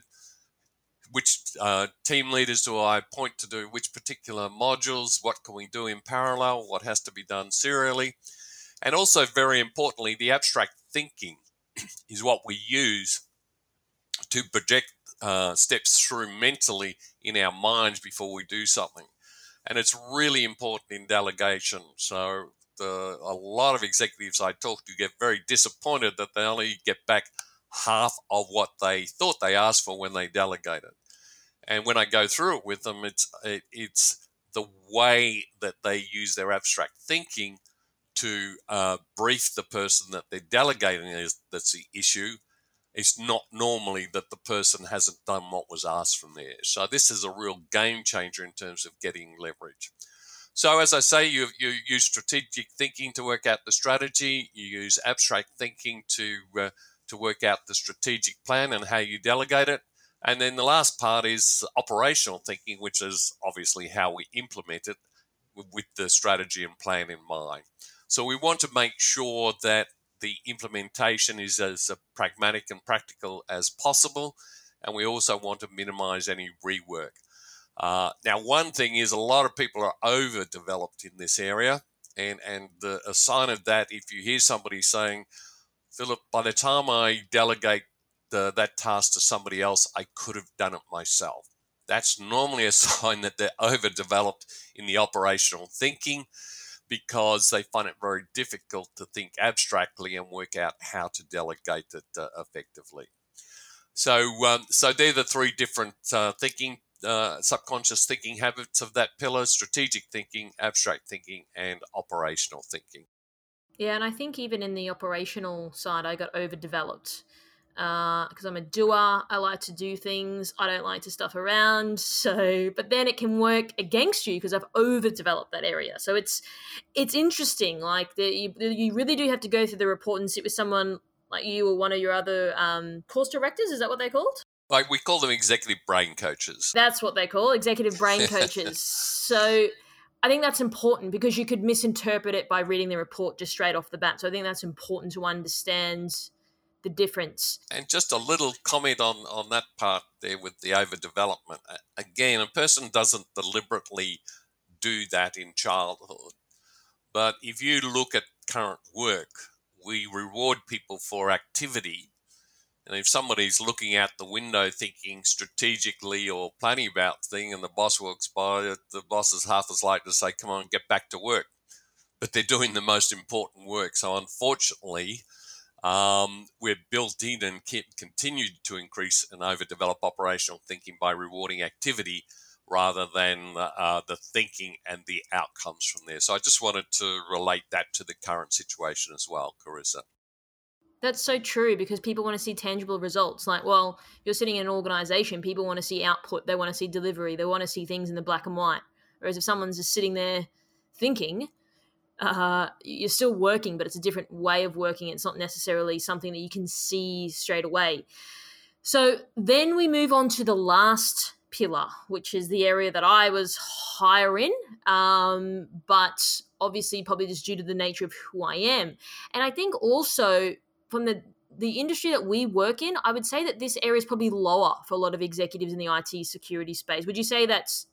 [1.11, 5.21] Which uh, team leaders do I point to do which particular modules?
[5.23, 6.69] What can we do in parallel?
[6.69, 8.17] What has to be done serially?
[8.83, 11.39] And also, very importantly, the abstract thinking
[12.11, 13.23] is what we use
[14.29, 14.93] to project
[15.23, 19.07] uh, steps through mentally in our minds before we do something.
[19.67, 21.81] And it's really important in delegation.
[21.97, 26.81] So, the, a lot of executives I talk to get very disappointed that they only
[26.85, 27.25] get back
[27.85, 30.91] half of what they thought they asked for when they delegated.
[31.67, 36.05] And when I go through it with them, it's it, it's the way that they
[36.11, 37.59] use their abstract thinking
[38.17, 42.37] to uh, brief the person that they're delegating is that's the issue.
[42.95, 46.55] It's not normally that the person hasn't done what was asked from there.
[46.65, 49.93] So this is a real game changer in terms of getting leverage.
[50.59, 54.51] So as I say, you, you use strategic thinking to work out the strategy.
[54.55, 56.71] You use abstract thinking to uh,
[57.07, 59.83] to work out the strategic plan and how you delegate it.
[60.25, 64.97] And then the last part is operational thinking, which is obviously how we implement it
[65.55, 67.63] with the strategy and plan in mind.
[68.09, 69.87] So we want to make sure that
[70.21, 74.35] the implementation is as pragmatic and practical as possible,
[74.83, 77.13] and we also want to minimize any rework.
[77.79, 81.83] Uh, now, one thing is a lot of people are overdeveloped in this area,
[82.17, 85.27] and and the, a sign of that, if you hear somebody saying,
[85.91, 87.85] "Philip, by the time I delegate
[88.31, 91.47] the, that task to somebody else, I could have done it myself,"
[91.87, 96.27] that's normally a sign that they're overdeveloped in the operational thinking
[96.89, 101.87] because they find it very difficult to think abstractly and work out how to delegate
[101.95, 103.07] it uh, effectively.
[103.95, 109.11] So, um, so they're the three different uh, thinking, uh, subconscious thinking habits of that
[109.19, 113.05] pillar: strategic thinking, abstract thinking, and operational thinking.
[113.79, 117.23] Yeah, and I think even in the operational side, I got overdeveloped
[117.79, 119.23] because uh, I'm a doer.
[119.31, 120.53] I like to do things.
[120.59, 122.01] I don't like to stuff around.
[122.01, 125.95] So, but then it can work against you because I've overdeveloped that area.
[125.99, 126.43] So it's
[126.97, 127.79] it's interesting.
[127.79, 130.53] Like the, you, you really do have to go through the report and sit with
[130.53, 130.99] someone
[131.31, 133.71] like you or one of your other um, course directors.
[133.71, 134.45] Is that what they're called?
[134.71, 136.73] Like we call them executive brain coaches.
[136.75, 138.79] That's what they call executive brain coaches.
[138.81, 139.69] so.
[140.21, 143.77] I think that's important because you could misinterpret it by reading the report just straight
[143.77, 144.21] off the bat.
[144.21, 146.13] So I think that's important to understand
[146.83, 147.61] the difference.
[147.71, 151.61] And just a little comment on, on that part there with the overdevelopment.
[151.97, 154.21] Again, a person doesn't deliberately
[154.81, 156.33] do that in childhood.
[157.13, 159.31] But if you look at current work,
[159.85, 162.11] we reward people for activity.
[162.89, 167.69] And if somebody's looking out the window thinking strategically or planning about thing and the
[167.69, 171.11] boss walks by, the boss is half as likely to say, come on, get back
[171.11, 171.47] to work.
[172.19, 173.95] But they're doing the most important work.
[173.95, 175.21] So unfortunately,
[175.85, 177.61] um, we're built in and
[177.99, 182.25] continue to increase and overdevelop operational thinking by rewarding activity
[182.67, 186.21] rather than uh, the thinking and the outcomes from there.
[186.21, 190.03] So I just wanted to relate that to the current situation as well, Karissa.
[191.01, 193.47] That's so true because people want to see tangible results.
[193.47, 196.75] Like, well, you're sitting in an organization, people want to see output, they want to
[196.75, 198.81] see delivery, they want to see things in the black and white.
[199.21, 200.49] Whereas if someone's just sitting there
[200.95, 201.49] thinking,
[202.21, 205.09] uh, you're still working, but it's a different way of working.
[205.09, 208.07] It's not necessarily something that you can see straight away.
[208.83, 213.31] So then we move on to the last pillar, which is the area that I
[213.31, 214.53] was higher in,
[214.87, 218.97] um, but obviously probably just due to the nature of who I am.
[219.33, 220.55] And I think also
[220.89, 221.23] from the
[221.57, 224.75] the industry that we work in, I would say that this area is probably lower
[224.87, 227.07] for a lot of executives in the IT security space.
[227.07, 227.87] Would you say that's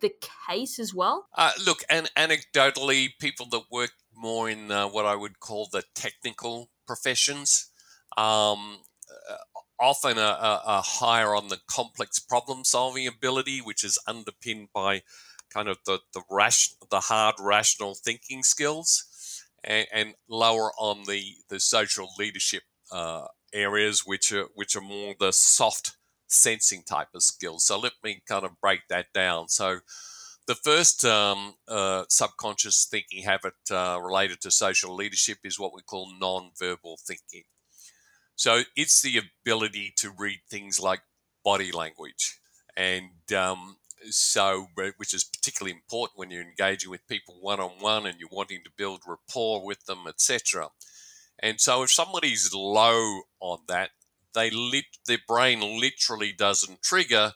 [0.00, 0.12] the
[0.48, 1.26] case as well?
[1.34, 5.82] Uh, look, and anecdotally, people that work more in uh, what I would call the
[5.94, 7.70] technical professions,
[8.16, 8.78] um,
[9.30, 9.36] uh,
[9.78, 15.02] often are, are, higher on the complex problem solving ability, which is underpinned by
[15.50, 19.04] kind of the the, ration, the hard rational thinking skills
[19.64, 25.14] and, and lower on the, the social leadership uh, areas, which are which are more
[25.18, 25.96] the soft
[26.28, 27.66] sensing type of skills.
[27.66, 29.48] So let me kind of break that down.
[29.48, 29.80] So
[30.46, 35.82] the first um, uh, subconscious thinking habit uh, related to social leadership is what we
[35.82, 37.44] call non-verbal thinking.
[38.34, 41.00] So it's the ability to read things like
[41.44, 42.40] body language
[42.76, 43.76] and um,
[44.10, 48.28] so which is particularly important when you're engaging with people one on one and you're
[48.30, 50.68] wanting to build rapport with them etc
[51.38, 53.90] and so if somebody's low on that
[54.34, 57.32] they lit their brain literally doesn't trigger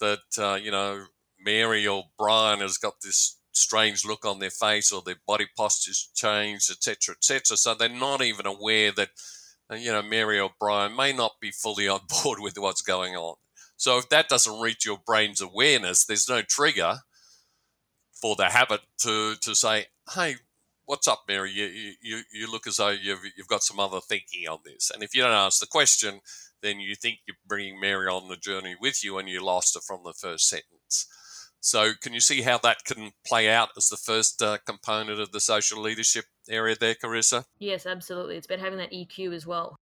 [0.00, 1.04] that uh, you know
[1.44, 6.10] mary or brian has got this strange look on their face or their body posture's
[6.14, 9.08] changed etc etc so they're not even aware that
[9.70, 13.16] uh, you know mary or brian may not be fully on board with what's going
[13.16, 13.34] on
[13.76, 16.98] so if that doesn't reach your brain's awareness, there's no trigger
[18.20, 20.36] for the habit to to say, "Hey,
[20.86, 21.50] what's up, Mary?
[21.52, 25.02] You you, you look as though you've you've got some other thinking on this." And
[25.02, 26.20] if you don't ask the question,
[26.62, 29.80] then you think you're bringing Mary on the journey with you, and you lost her
[29.80, 31.06] from the first sentence.
[31.60, 35.32] So can you see how that can play out as the first uh, component of
[35.32, 37.44] the social leadership area there, Karissa?
[37.58, 38.36] Yes, absolutely.
[38.36, 39.76] It's about having that EQ as well.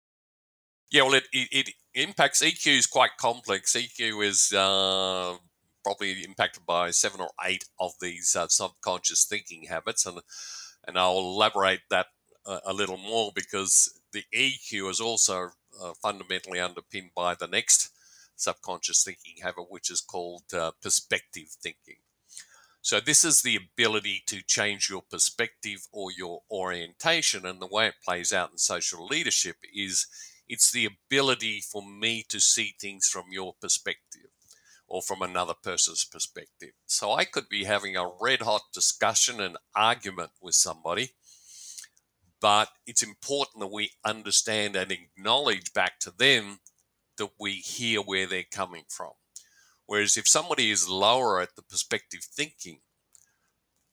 [0.91, 3.75] Yeah, well, it, it, it impacts EQ is quite complex.
[3.75, 5.35] EQ is uh,
[5.83, 10.19] probably impacted by seven or eight of these uh, subconscious thinking habits, and
[10.87, 12.07] and I'll elaborate that
[12.45, 15.49] a, a little more because the EQ is also
[15.81, 17.89] uh, fundamentally underpinned by the next
[18.35, 21.97] subconscious thinking habit, which is called uh, perspective thinking.
[22.81, 27.87] So this is the ability to change your perspective or your orientation, and the way
[27.87, 30.05] it plays out in social leadership is
[30.47, 34.29] it's the ability for me to see things from your perspective
[34.87, 36.71] or from another person's perspective.
[36.85, 41.11] So I could be having a red hot discussion and argument with somebody,
[42.39, 46.59] but it's important that we understand and acknowledge back to them
[47.17, 49.11] that we hear where they're coming from.
[49.87, 52.79] Whereas if somebody is lower at the perspective thinking,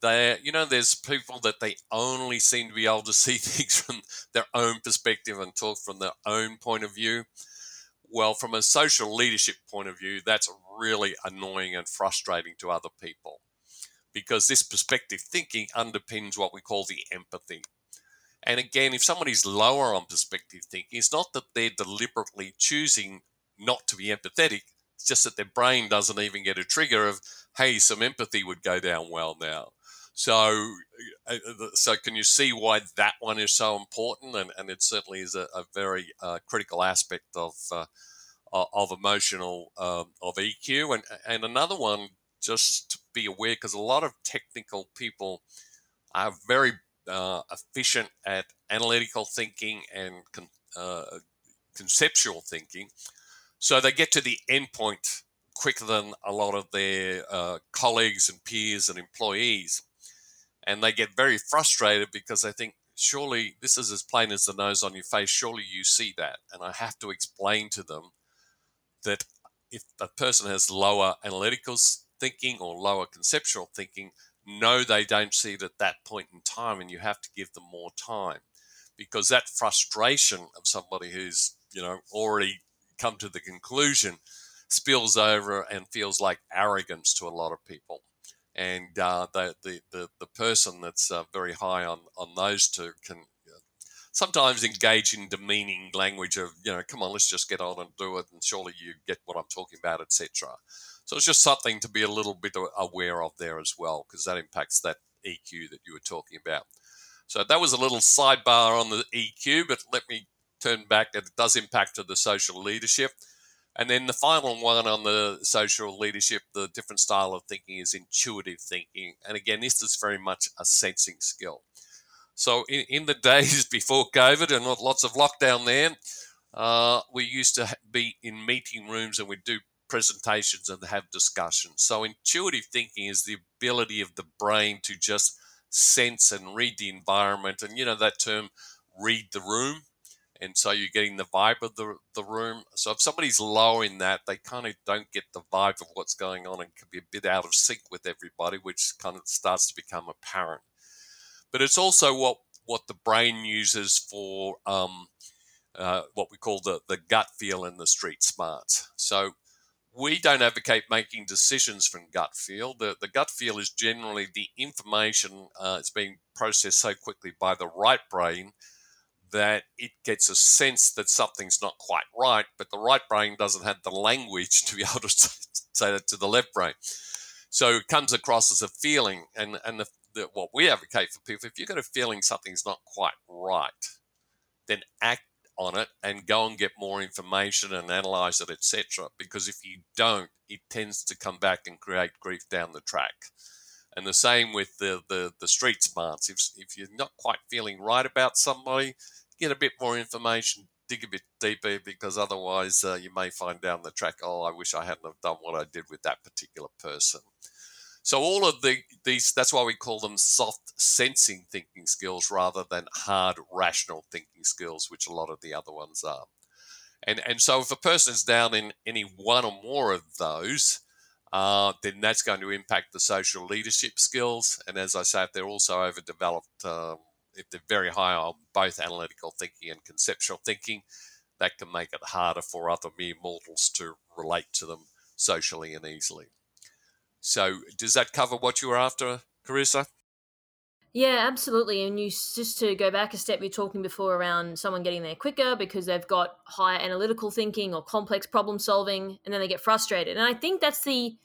[0.02, 3.80] they you know there's people that they only seem to be able to see things
[3.80, 4.02] from
[4.34, 7.24] their own perspective and talk from their own point of view.
[8.10, 12.90] Well from a social leadership point of view that's really annoying and frustrating to other
[13.00, 13.40] people
[14.12, 17.62] because this perspective thinking underpins what we call the empathy.
[18.42, 23.22] And again if somebody's lower on perspective thinking it's not that they're deliberately choosing
[23.58, 24.62] not to be empathetic
[24.96, 27.20] it's just that their brain doesn't even get a trigger of
[27.56, 29.68] hey some empathy would go down well now
[30.14, 30.74] so,
[31.26, 34.36] uh, uh so can you see why that one is so important?
[34.36, 37.86] And, and it certainly is a, a very uh, critical aspect of uh,
[38.52, 40.94] of emotional um, of EQ.
[40.94, 42.10] And and another one,
[42.42, 45.42] just to be aware, because a lot of technical people
[46.14, 46.72] are very
[47.08, 51.04] uh, efficient at analytical thinking and con- uh,
[51.74, 52.88] conceptual thinking,
[53.58, 55.22] so they get to the endpoint
[55.54, 57.24] quicker than a lot of their
[57.72, 59.82] colleagues and peers and employees
[60.64, 64.52] and they get very frustrated because they think surely this is as plain as the
[64.52, 65.30] nose on your face.
[65.30, 66.38] Surely you see that.
[66.52, 68.10] And i have to explain to them
[69.04, 69.24] that
[69.70, 71.76] if a person has lower analytical
[72.20, 74.12] thinking or lower conceptual thinking
[74.46, 77.52] no they don't see it at that point in time and you have to give
[77.52, 78.40] them more time.
[78.96, 82.62] Because that frustration of somebody who's you know already
[82.98, 84.16] come to the conclusion
[84.68, 88.02] spills over and feels like arrogance to a lot of people.
[88.54, 92.92] And uh, the, the, the, the, person that's uh, very high on, on those two
[93.06, 93.16] can
[93.48, 93.60] uh,
[94.12, 97.88] sometimes engage in demeaning language of, you know, come on, let's just get on and
[97.98, 100.50] do it, and surely you get what I'm talking about, etc.
[101.06, 104.24] So it's just something to be a little bit aware of there as well, because
[104.24, 106.64] that impacts that EQ that you were talking about.
[107.26, 110.28] So that was a little sidebar on the EQ, but let me
[110.60, 111.08] turn back.
[111.14, 113.12] It does impact the social leadership.
[113.76, 117.94] And then the final one on the social leadership, the different style of thinking is
[117.94, 119.14] intuitive thinking.
[119.26, 121.62] And again, this is very much a sensing skill.
[122.34, 125.90] So in, in the days before COVID and lots of lockdown there,
[126.54, 129.58] uh, we used to be in meeting rooms and we'd do
[129.88, 131.82] presentations and have discussions.
[131.82, 135.38] So intuitive thinking is the ability of the brain to just
[135.70, 137.62] sense and read the environment.
[137.62, 138.50] And you know that term,
[138.98, 139.82] read the room
[140.42, 142.64] and so you're getting the vibe of the, the room.
[142.74, 146.14] So if somebody's low in that, they kind of don't get the vibe of what's
[146.14, 149.22] going on and can be a bit out of sync with everybody, which kind of
[149.26, 150.62] starts to become apparent.
[151.52, 155.06] But it's also what what the brain uses for um,
[155.76, 158.90] uh, what we call the, the gut feel and the street smarts.
[158.96, 159.32] So
[159.96, 162.74] we don't advocate making decisions from gut feel.
[162.78, 167.54] The, the gut feel is generally the information uh, it's being processed so quickly by
[167.54, 168.52] the right brain
[169.32, 173.64] that it gets a sense that something's not quite right, but the right brain doesn't
[173.64, 175.30] have the language to be able to
[175.72, 176.74] say that to the left brain.
[177.50, 181.20] So it comes across as a feeling, and and the, the, what we advocate for
[181.20, 183.70] people, if you've got a feeling something's not quite right,
[184.68, 185.22] then act
[185.58, 189.08] on it and go and get more information and analyze it, etc.
[189.18, 193.14] Because if you don't, it tends to come back and create grief down the track.
[193.94, 196.30] And the same with the, the, the street smarts.
[196.30, 198.94] If, if you're not quite feeling right about somebody,
[199.42, 203.60] get a bit more information, dig a bit deeper, because otherwise uh, you may find
[203.60, 206.22] down the track, oh, I wish I hadn't have done what I did with that
[206.22, 207.20] particular person.
[208.04, 212.64] So all of the these that's why we call them soft sensing thinking skills rather
[212.68, 216.24] than hard rational thinking skills, which a lot of the other ones are.
[217.04, 220.80] And and so if a person is down in any one or more of those,
[221.32, 224.60] uh, then that's going to impact the social leadership skills.
[224.66, 226.98] And as I say, if they're also overdeveloped, um,
[227.34, 230.82] if they're very high on both analytical thinking and conceptual thinking,
[231.38, 235.84] that can make it harder for other mere mortals to relate to them socially and
[235.84, 236.26] easily.
[237.20, 239.86] So, does that cover what you were after, Karissa?
[240.92, 241.86] Yeah, absolutely.
[241.86, 245.14] And you just to go back a step, you're talking before around someone getting there
[245.14, 249.60] quicker because they've got higher analytical thinking or complex problem solving, and then they get
[249.60, 250.16] frustrated.
[250.16, 251.16] And I think that's the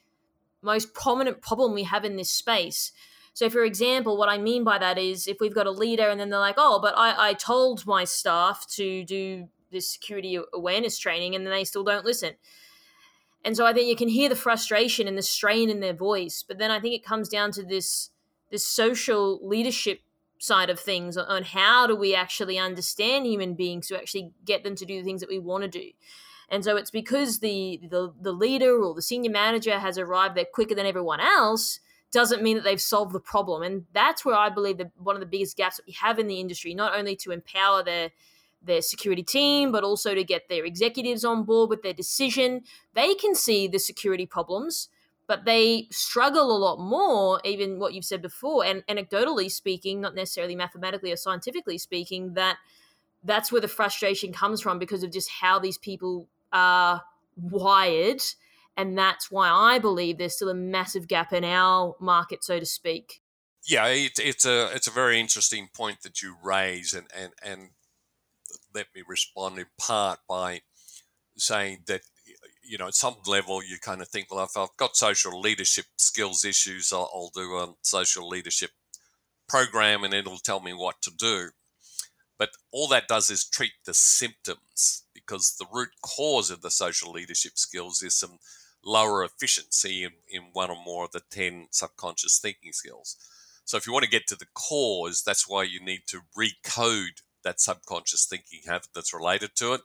[0.62, 2.92] most prominent problem we have in this space
[3.38, 6.20] so, for example, what I mean by that is if we've got a leader and
[6.20, 10.98] then they're like, oh, but I, I told my staff to do this security awareness
[10.98, 12.34] training and then they still don't listen.
[13.46, 16.44] And so I think you can hear the frustration and the strain in their voice.
[16.48, 18.10] But then I think it comes down to this
[18.50, 20.02] this social leadership
[20.40, 24.74] side of things on how do we actually understand human beings to actually get them
[24.78, 25.92] to do the things that we want to do.
[26.50, 30.46] And so it's because the, the the leader or the senior manager has arrived there
[30.52, 31.82] quicker than everyone else
[32.12, 33.64] doesn't mean that they've solved the problem.
[33.64, 36.28] And that's where I believe that one of the biggest gaps that we have in
[36.28, 38.12] the industry, not only to empower their
[38.62, 42.64] their security team, but also to get their executives on board with their decision.
[42.94, 44.90] They can see the security problems,
[45.28, 50.16] but they struggle a lot more, even what you've said before, and anecdotally speaking, not
[50.16, 52.58] necessarily mathematically or scientifically speaking, that
[53.24, 57.04] that's where the frustration comes from because of just how these people are
[57.36, 58.22] wired
[58.78, 62.66] and that's why I believe there's still a massive gap in our market, so to
[62.66, 63.22] speak.
[63.66, 67.70] Yeah, it, it's a it's a very interesting point that you raise, and and and
[68.74, 70.62] let me respond in part by
[71.38, 72.02] saying that
[72.64, 75.86] you know at some level you kind of think, well, if I've got social leadership
[75.98, 78.70] skills issues, I'll, I'll do a social leadership
[79.50, 81.50] program, and it'll tell me what to do.
[82.38, 87.12] But all that does is treat the symptoms because the root cause of the social
[87.12, 88.38] leadership skills is some
[88.88, 93.18] lower efficiency in, in one or more of the 10 subconscious thinking skills.
[93.66, 97.22] So if you want to get to the cause, that's why you need to recode
[97.44, 99.82] that subconscious thinking habit that's related to it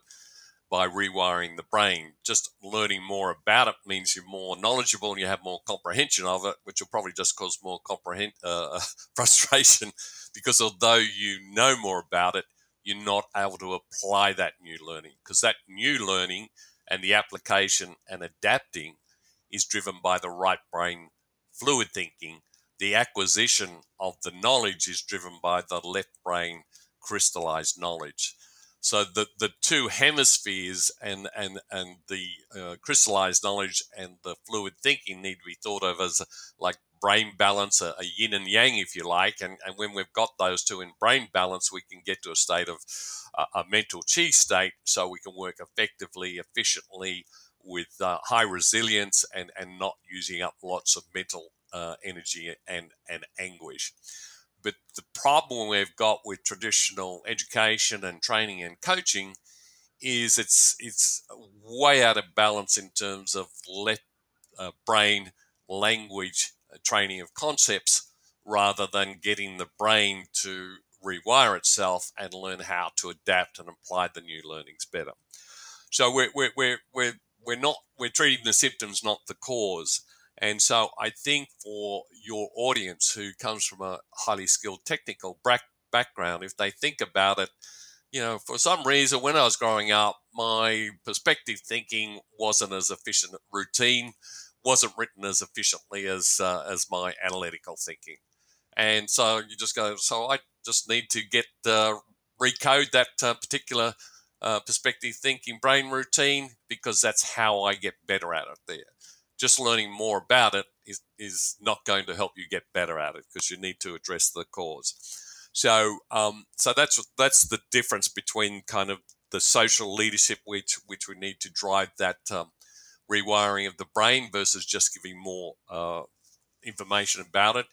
[0.71, 2.13] by rewiring the brain.
[2.25, 6.45] Just learning more about it means you're more knowledgeable and you have more comprehension of
[6.45, 8.79] it, which will probably just cause more comprehend uh,
[9.15, 9.91] frustration
[10.33, 12.45] because although you know more about it,
[12.83, 16.47] you're not able to apply that new learning because that new learning
[16.89, 18.95] and the application and adapting
[19.51, 21.09] is driven by the right brain
[21.51, 22.41] fluid thinking.
[22.79, 26.63] The acquisition of the knowledge is driven by the left brain
[26.99, 28.35] crystallized knowledge.
[28.81, 34.73] So the, the two hemispheres and and and the uh, crystallized knowledge and the fluid
[34.81, 36.21] thinking need to be thought of as
[36.59, 39.41] like brain balance, a, a yin and yang, if you like.
[39.41, 42.35] And, and when we've got those two in brain balance, we can get to a
[42.35, 42.77] state of
[43.37, 47.25] uh, a mental chi state, so we can work effectively, efficiently,
[47.61, 52.91] with uh, high resilience, and and not using up lots of mental uh, energy and
[53.09, 53.93] and anguish.
[54.63, 59.35] But the problem we've got with traditional education and training and coaching
[60.01, 61.23] is it's it's
[61.61, 63.99] way out of balance in terms of let
[64.57, 65.33] uh, brain
[65.67, 66.53] language
[66.83, 68.11] training of concepts
[68.45, 74.09] rather than getting the brain to rewire itself and learn how to adapt and apply
[74.13, 75.11] the new learnings better.
[75.91, 77.13] So we're, we're, we're, we're,
[77.45, 80.01] we're not we're treating the symptoms, not the cause.
[80.37, 85.39] And so I think for your audience who comes from a highly skilled technical
[85.91, 87.49] background, if they think about it,
[88.11, 92.91] you know, for some reason, when I was growing up, my perspective thinking wasn't as
[92.91, 94.13] efficient routine,
[94.63, 98.17] wasn't written as efficiently as uh, as my analytical thinking,
[98.75, 99.95] and so you just go.
[99.97, 101.95] So I just need to get uh,
[102.41, 103.93] recode that uh, particular
[104.41, 108.59] uh, perspective thinking brain routine because that's how I get better at it.
[108.67, 108.77] There,
[109.39, 113.15] just learning more about it is is not going to help you get better at
[113.15, 114.95] it because you need to address the cause.
[115.53, 118.99] So, um, so that's that's the difference between kind of
[119.31, 122.51] the social leadership which which we need to drive that um,
[123.11, 126.03] rewiring of the brain versus just giving more uh,
[126.63, 127.65] information about it.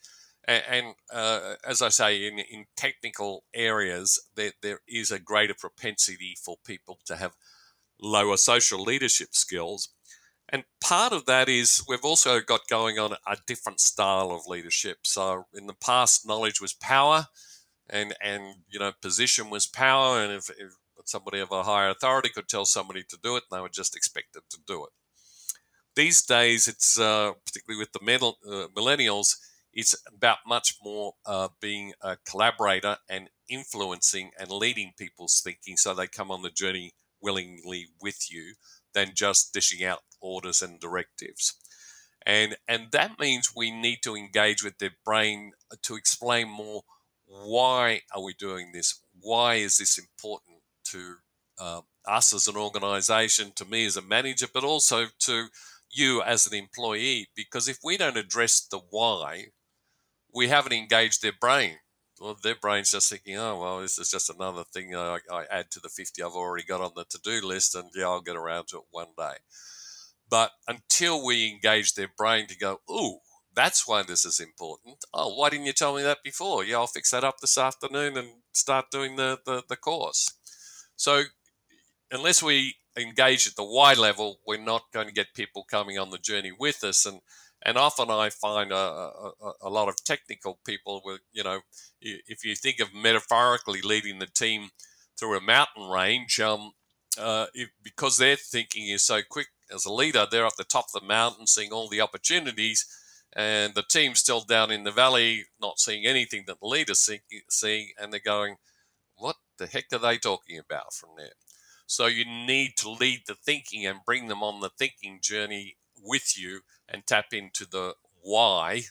[0.47, 5.55] And, and uh, as I say, in, in technical areas, there, there is a greater
[5.55, 7.33] propensity for people to have
[8.01, 9.91] lower social leadership skills.
[10.49, 14.99] And part of that is we've also got going on a different style of leadership.
[15.05, 17.27] So in the past, knowledge was power,
[17.89, 20.73] and and you know position was power, and if, if
[21.05, 24.43] somebody of a higher authority could tell somebody to do it, they were just expected
[24.51, 24.91] to do it
[25.97, 29.37] these days, it's uh, particularly with the mental, uh, millennials,
[29.73, 35.95] it's about much more uh, being a collaborator and influencing and leading people's thinking so
[35.95, 38.55] they come on the journey willingly with you
[38.95, 41.55] than just dishing out orders and directives.
[42.27, 46.83] And, and that means we need to engage with their brain to explain more
[47.27, 49.01] why are we doing this?
[49.21, 51.17] Why is this important to
[51.61, 55.47] uh, us as an organization, to me as a manager, but also to
[55.91, 59.47] you as an employee because if we don't address the why,
[60.33, 61.79] we haven't engaged their brain.
[62.21, 65.71] Well, their brain's just thinking, oh, well, this is just another thing I, I add
[65.71, 68.37] to the 50 I've already got on the to do list, and yeah, I'll get
[68.37, 69.37] around to it one day.
[70.29, 73.19] But until we engage their brain to go, ooh,
[73.55, 75.05] that's why this is important.
[75.13, 76.63] Oh, why didn't you tell me that before?
[76.63, 80.35] Yeah, I'll fix that up this afternoon and start doing the, the, the course.
[80.97, 81.23] So,
[82.13, 86.11] unless we engage at the why level, we're not going to get people coming on
[86.11, 87.07] the journey with us.
[87.07, 87.21] And
[87.63, 89.33] and often I find a, a,
[89.63, 91.61] a lot of technical people with, you know,
[92.01, 94.71] if you think of metaphorically leading the team
[95.19, 96.73] through a mountain range, um,
[97.19, 100.87] uh, if, because their thinking is so quick as a leader, they're at the top
[100.95, 102.87] of the mountain seeing all the opportunities,
[103.37, 107.09] and the team's still down in the valley not seeing anything that the leader's
[107.51, 108.57] seeing and they're going,
[109.17, 111.33] what the heck are they talking about from there?
[111.91, 116.39] So you need to lead the thinking and bring them on the thinking journey with
[116.39, 118.83] you and tap into the why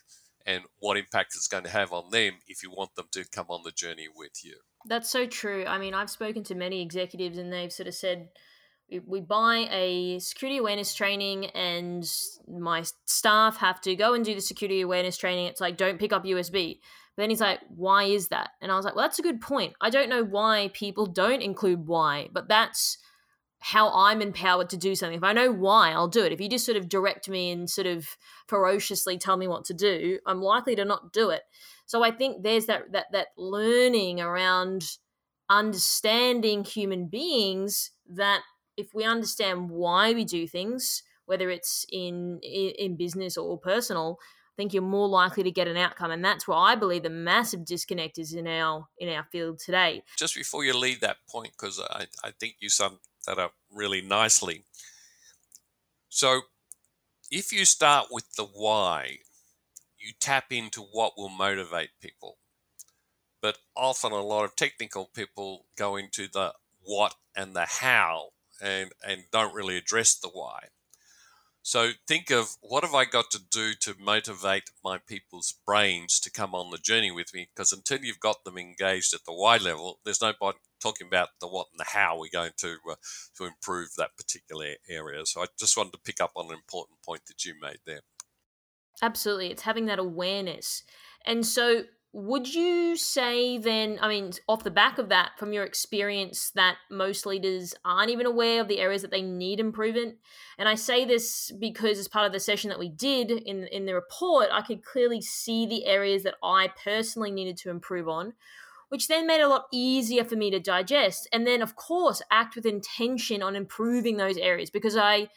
[0.46, 3.46] and what impact it's going to have on them if you want them to come
[3.48, 4.58] on the journey with you.
[4.86, 5.64] That's so true.
[5.66, 8.28] I mean, I've spoken to many executives and they've sort of said,
[9.08, 12.06] we buy a security awareness training and
[12.50, 15.46] my staff have to go and do the security awareness training.
[15.46, 16.80] It's like, don't pick up USB.
[17.20, 18.52] But then he's like, why is that?
[18.62, 19.74] And I was like, well, that's a good point.
[19.82, 22.98] I don't know why people don't include why, but that's
[23.60, 25.18] how I'm empowered to do something.
[25.18, 26.32] If I know why, I'll do it.
[26.32, 28.08] If you just sort of direct me and sort of
[28.48, 31.42] ferociously tell me what to do, I'm likely to not do it.
[31.88, 34.86] So I think there's that that that learning around
[35.50, 38.44] understanding human beings that
[38.78, 44.20] if we understand why we do things, whether it's in in business or personal,
[44.60, 47.64] think you're more likely to get an outcome and that's where i believe the massive
[47.64, 50.04] disconnect is in our in our field today.
[50.18, 54.02] Just before you leave that point because I, I think you summed that up really
[54.02, 54.66] nicely.
[56.10, 56.42] So
[57.32, 59.20] if you start with the why
[60.00, 62.38] you tap into what will motivate people.
[63.42, 68.30] But often a lot of technical people go into the what and the how
[68.62, 70.70] and and don't really address the why
[71.62, 76.32] So think of what have I got to do to motivate my people's brains to
[76.32, 77.50] come on the journey with me?
[77.54, 81.30] Because until you've got them engaged at the why level, there's no point talking about
[81.42, 82.96] the what and the how we're going to uh,
[83.38, 85.26] to improve that particular area.
[85.26, 88.02] So I just wanted to pick up on an important point that you made there.
[89.02, 90.84] Absolutely, it's having that awareness,
[91.26, 95.64] and so would you say then, I mean, off the back of that, from your
[95.64, 100.16] experience, that most leaders aren't even aware of the areas that they need improvement?
[100.58, 103.86] And I say this because as part of the session that we did in, in
[103.86, 108.34] the report, I could clearly see the areas that I personally needed to improve on,
[108.90, 111.30] which then made it a lot easier for me to digest.
[111.32, 115.30] And then, of course, act with intention on improving those areas because I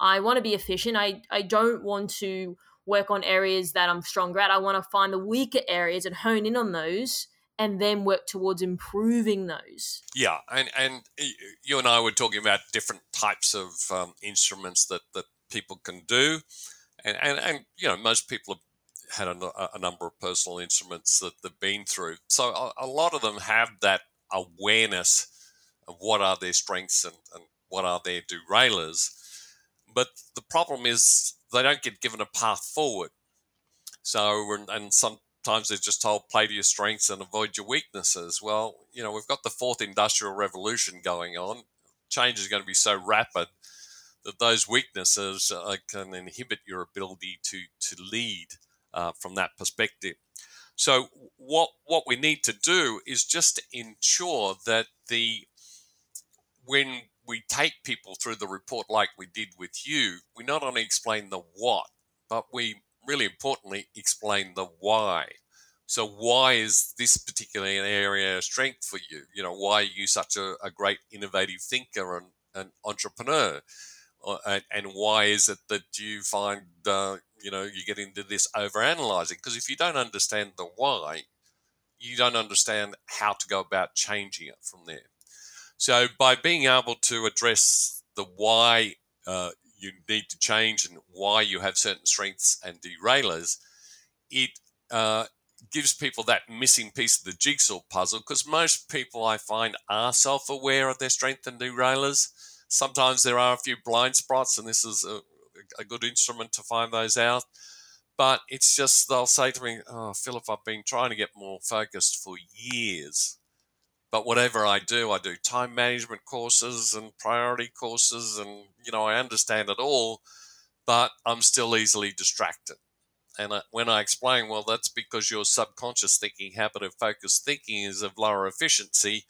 [0.00, 0.96] I want to be efficient.
[0.96, 2.56] I, I don't want to
[2.86, 4.50] work on areas that I'm stronger at.
[4.50, 7.28] I want to find the weaker areas and hone in on those
[7.58, 10.02] and then work towards improving those.
[10.14, 11.02] Yeah, and and
[11.62, 16.02] you and I were talking about different types of um, instruments that that people can
[16.06, 16.40] do,
[17.04, 18.60] and and and you know most people
[19.16, 22.86] have had a, a number of personal instruments that they've been through, so a, a,
[22.86, 24.00] lot of them have that
[24.32, 25.28] awareness
[25.86, 29.10] of what are their strengths and, and what are their derailers.
[29.94, 33.10] But the problem is they don't get given a path forward.
[34.02, 38.40] So, and sometimes they're just told play to your strengths and avoid your weaknesses.
[38.42, 41.62] Well, you know, we've got the fourth industrial revolution going on.
[42.10, 43.48] Change is going to be so rapid
[44.24, 48.48] that those weaknesses uh, can inhibit your ability to to lead
[48.92, 50.16] uh, from that perspective.
[50.76, 55.46] So, what what we need to do is just ensure that the
[56.64, 60.82] when we take people through the report like we did with you, we not only
[60.82, 61.86] explain the what,
[62.28, 65.26] but we really importantly explain the why.
[65.86, 69.22] So why is this particular area a strength for you?
[69.34, 73.60] You know, why are you such a, a great innovative thinker and an entrepreneur?
[74.26, 78.22] Uh, and, and, why is it that you find, uh, you know, you get into
[78.22, 79.36] this overanalyzing?
[79.36, 81.24] Because if you don't understand the why,
[81.98, 85.10] you don't understand how to go about changing it from there.
[85.76, 88.94] So by being able to address the why
[89.26, 93.58] uh, you need to change and why you have certain strengths and derailers,
[94.30, 94.50] it
[94.90, 95.26] uh,
[95.70, 100.12] gives people that missing piece of the jigsaw puzzle because most people I find are
[100.12, 102.28] self aware of their strengths and derailers.
[102.68, 105.20] Sometimes there are a few blind spots, and this is a,
[105.78, 107.44] a good instrument to find those out.
[108.16, 111.58] But it's just they'll say to me, "Oh, Philip, I've been trying to get more
[111.62, 113.38] focused for years."
[114.14, 119.02] But whatever I do, I do time management courses and priority courses, and you know
[119.02, 120.20] I understand it all,
[120.86, 122.76] but I'm still easily distracted.
[123.40, 127.82] And I, when I explain, well, that's because your subconscious thinking habit of focused thinking
[127.82, 129.24] is of lower efficiency.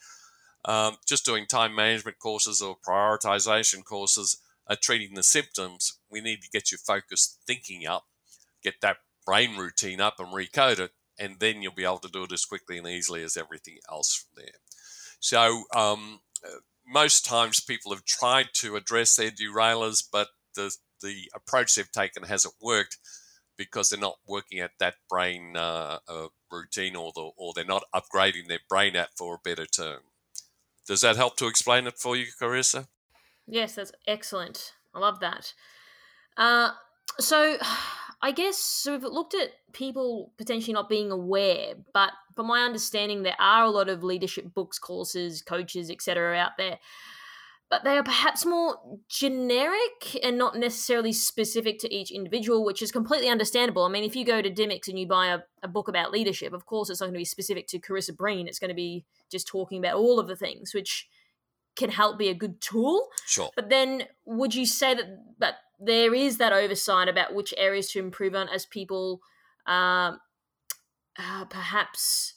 [0.66, 5.99] Um, just doing time management courses or prioritization courses are treating the symptoms.
[6.11, 8.05] We need to get your focused thinking up,
[8.62, 12.24] get that brain routine up and recode it, and then you'll be able to do
[12.24, 14.53] it as quickly and easily as everything else from there.
[15.24, 16.20] So um,
[16.86, 22.24] most times people have tried to address their derailers, but the the approach they've taken
[22.24, 22.98] hasn't worked
[23.56, 27.84] because they're not working at that brain uh, uh, routine or the, or they're not
[27.94, 30.00] upgrading their brain app for a better term.
[30.86, 32.88] Does that help to explain it for you, Karissa?
[33.46, 34.74] Yes, that's excellent.
[34.94, 35.54] I love that.
[36.36, 36.72] Uh,
[37.18, 37.56] so
[38.20, 43.22] I guess so we've looked at people potentially not being aware, but from my understanding,
[43.22, 46.37] there are a lot of leadership books, courses, coaches, etc.
[46.37, 46.78] out there.
[47.70, 48.76] But they are perhaps more
[49.09, 53.85] generic and not necessarily specific to each individual, which is completely understandable.
[53.85, 56.53] I mean, if you go to Dymocks and you buy a, a book about leadership,
[56.53, 58.47] of course, it's not going to be specific to Karissa Breen.
[58.47, 61.09] It's going to be just talking about all of the things, which
[61.74, 63.09] can help be a good tool.
[63.26, 63.51] Sure.
[63.57, 65.07] But then, would you say that
[65.39, 69.20] that there is that oversight about which areas to improve on as people
[69.66, 70.20] um,
[71.18, 72.34] uh, perhaps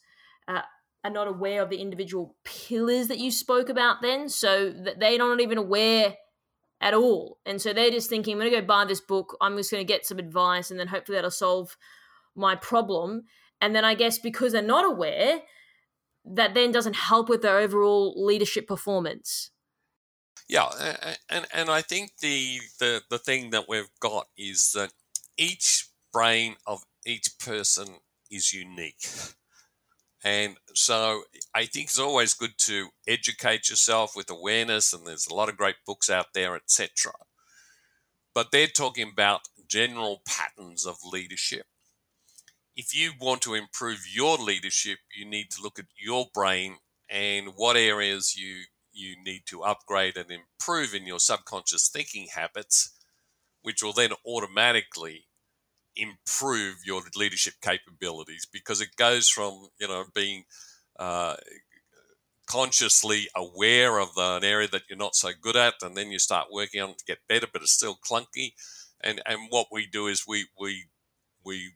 [0.47, 0.61] uh,
[1.03, 5.17] are not aware of the individual pillars that you spoke about then so that they're
[5.17, 6.15] not even aware
[6.79, 7.39] at all.
[7.45, 9.81] And so they're just thinking i'm going to go buy this book i'm just going
[9.81, 11.75] to get some advice and then hopefully that'll solve
[12.35, 13.23] my problem.
[13.61, 15.41] And then i guess because they're not aware
[16.25, 19.51] that then doesn't help with their overall leadership performance.
[20.49, 20.69] Yeah,
[21.29, 24.93] and and I think the the the thing that we've got is that
[25.37, 27.87] each brain of each person
[28.31, 29.07] is unique.
[30.23, 31.23] And so
[31.53, 35.57] I think it's always good to educate yourself with awareness, and there's a lot of
[35.57, 37.13] great books out there, etc.
[38.33, 41.65] But they're talking about general patterns of leadership.
[42.75, 46.77] If you want to improve your leadership, you need to look at your brain
[47.09, 52.97] and what areas you you need to upgrade and improve in your subconscious thinking habits,
[53.61, 55.26] which will then automatically
[55.97, 60.43] improve your leadership capabilities because it goes from you know being
[60.99, 61.35] uh,
[62.47, 66.19] consciously aware of the, an area that you're not so good at, and then you
[66.19, 68.53] start working on it to get better, but it's still clunky.
[69.01, 70.85] And and what we do is we we
[71.43, 71.73] we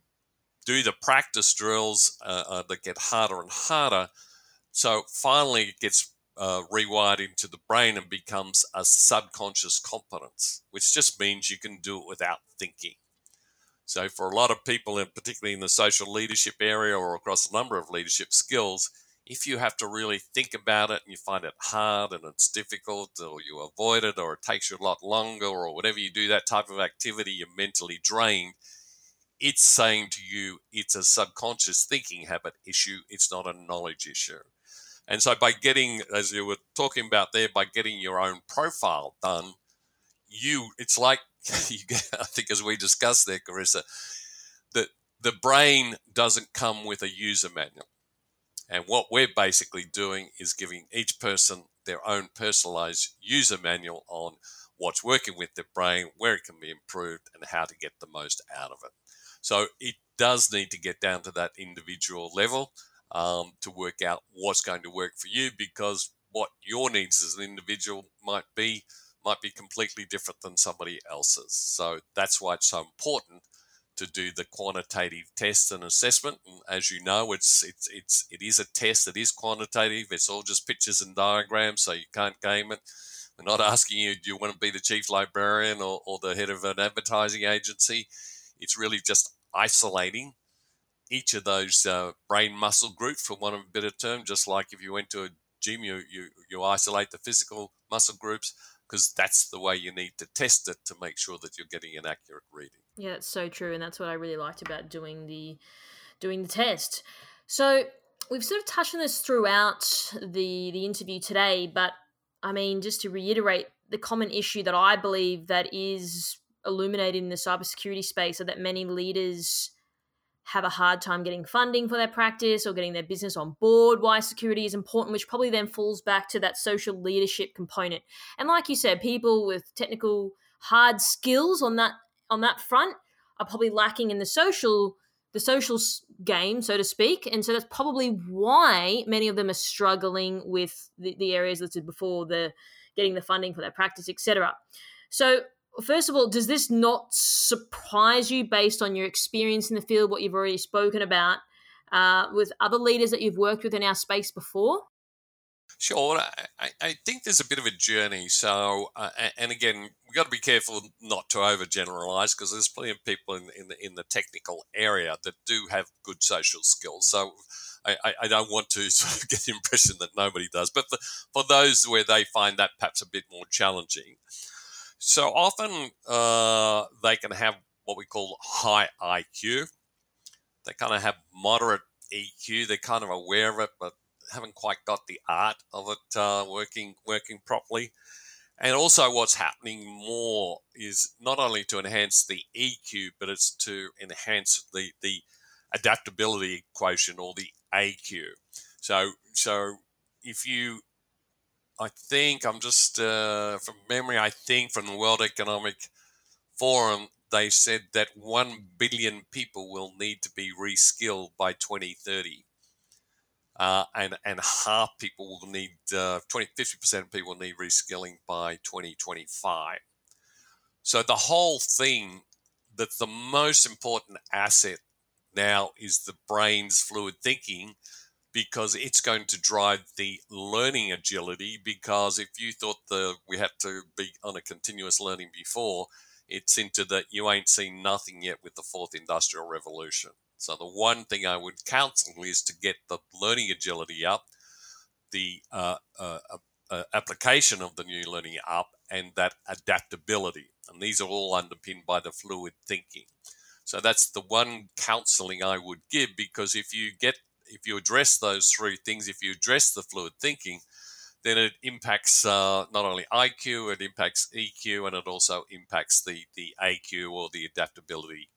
[0.66, 4.10] do the practice drills uh, uh, that get harder and harder.
[4.72, 10.94] So finally, it gets uh, rewired into the brain and becomes a subconscious competence, which
[10.94, 12.96] just means you can do it without thinking.
[13.92, 17.50] So, for a lot of people, and particularly in the social leadership area or across
[17.50, 18.90] a number of leadership skills,
[19.26, 22.48] if you have to really think about it and you find it hard and it's
[22.48, 26.10] difficult or you avoid it or it takes you a lot longer or whatever you
[26.10, 28.54] do that type of activity you're mentally drained
[29.42, 34.40] it's saying to you it's a subconscious thinking habit issue it's not a knowledge issue.
[35.06, 39.16] And so by getting as you were talking about there by getting your own profile
[39.22, 39.56] done
[40.30, 41.20] you it's like
[41.88, 43.82] get, i think as we discussed there karissa
[44.74, 44.88] that
[45.20, 47.88] the brain doesn't come with a user manual
[48.70, 54.36] and what we're basically doing is giving each person their own personalized user manual on
[54.78, 58.08] what's working with their brain, where it can be improved, and how to get the
[58.08, 58.92] most out of it.
[59.42, 62.72] So it does need to get down to that individual level
[63.12, 67.36] um, to work out what's going to work for you because what your needs as
[67.38, 68.84] an individual might be
[69.26, 71.54] might be completely different than somebody else's.
[71.54, 73.44] So that's why it's so important
[73.98, 76.40] to do the quantitative test and assessment.
[76.46, 79.06] And as you know, it's it's it's it is a test.
[79.06, 80.08] that is quantitative.
[80.12, 82.80] It's all just pictures and diagrams, so you can't game it.
[83.38, 86.36] We're not asking you, do you want to be the chief librarian or, or the
[86.36, 88.08] head of an advertising agency?
[88.60, 90.34] It's really just isolating
[91.10, 94.68] each of those uh, brain muscle groups, for one of a better term, just like
[94.72, 95.30] if you went to a
[95.62, 98.54] gym, you, you, you isolate the physical muscle groups
[98.92, 101.98] because that's the way you need to test it to make sure that you're getting
[101.98, 102.82] an accurate reading.
[102.98, 105.58] Yeah, it's so true, and that's what I really liked about doing the
[106.20, 107.04] doing the test.
[107.48, 107.84] So
[108.30, 111.94] we've sort of touched on this throughout the the interview today, but
[112.44, 117.30] I mean, just to reiterate, the common issue that I believe that is illuminated in
[117.30, 119.72] the cybersecurity space are that many leaders
[120.44, 124.02] have a hard time getting funding for their practice or getting their business on board
[124.02, 128.02] why security is important which probably then falls back to that social leadership component
[128.38, 131.94] and like you said people with technical hard skills on that
[132.30, 132.96] on that front
[133.40, 134.96] are probably lacking in the social
[135.34, 135.80] the social
[136.24, 137.28] game, so to speak.
[137.32, 141.86] And so that's probably why many of them are struggling with the, the areas listed
[141.86, 142.54] before, the
[142.96, 144.54] getting the funding for their practice, etc.
[145.10, 145.42] So
[145.84, 150.10] first of all, does this not surprise you based on your experience in the field,
[150.10, 151.38] what you've already spoken about
[151.92, 154.82] uh, with other leaders that you've worked with in our space before?
[155.78, 156.20] Sure.
[156.60, 158.30] I, I think there's a bit of a journey.
[158.30, 162.92] So, uh, and again, we've got to be careful not to overgeneralize because there's plenty
[162.92, 167.10] of people in, in, the, in the technical area that do have good social skills.
[167.10, 167.32] So,
[167.84, 170.70] I, I don't want to sort of get the impression that nobody does.
[170.70, 171.00] But for,
[171.34, 174.18] for those where they find that perhaps a bit more challenging,
[175.04, 179.68] so often uh, they can have what we call high IQ.
[180.66, 181.82] They kind of have moderate
[182.14, 182.68] EQ.
[182.68, 183.94] They're kind of aware of it, but
[184.32, 187.92] haven't quite got the art of it uh, working working properly.
[188.60, 193.90] And also, what's happening more is not only to enhance the EQ, but it's to
[194.00, 195.22] enhance the the
[195.74, 198.22] adaptability quotient or the AQ.
[198.82, 199.78] So, so
[200.22, 200.82] if you,
[201.82, 205.90] I think I'm just uh, from memory, I think from the World Economic
[206.56, 212.46] Forum, they said that one billion people will need to be reskilled by 2030
[213.60, 218.18] uh, and and half people will need uh, 20 50 percent of people need reskilling
[218.28, 219.80] by 2025.
[220.84, 222.22] So the whole thing
[222.76, 224.80] that the most important asset
[225.36, 227.74] now is the brain's fluid thinking
[228.34, 233.52] because it's going to drive the learning agility because if you thought the we had
[233.60, 235.88] to be on a continuous learning before
[236.28, 240.12] it's into that you ain't seen nothing yet with the fourth industrial revolution
[240.42, 244.26] so the one thing I would counsel is to get the learning agility up,
[245.12, 246.38] the uh, uh, uh,
[246.72, 250.50] uh, application of the new learning up, and that adaptability.
[250.68, 253.06] And these are all underpinned by the fluid thinking.
[253.66, 257.20] So that's the one counseling I would give because if you get
[257.52, 260.62] if you address those three things, if you address the fluid thinking,
[261.24, 266.24] then it impacts uh, not only IQ, it impacts EQ, and it also impacts the
[266.36, 268.30] the AQ or the adaptability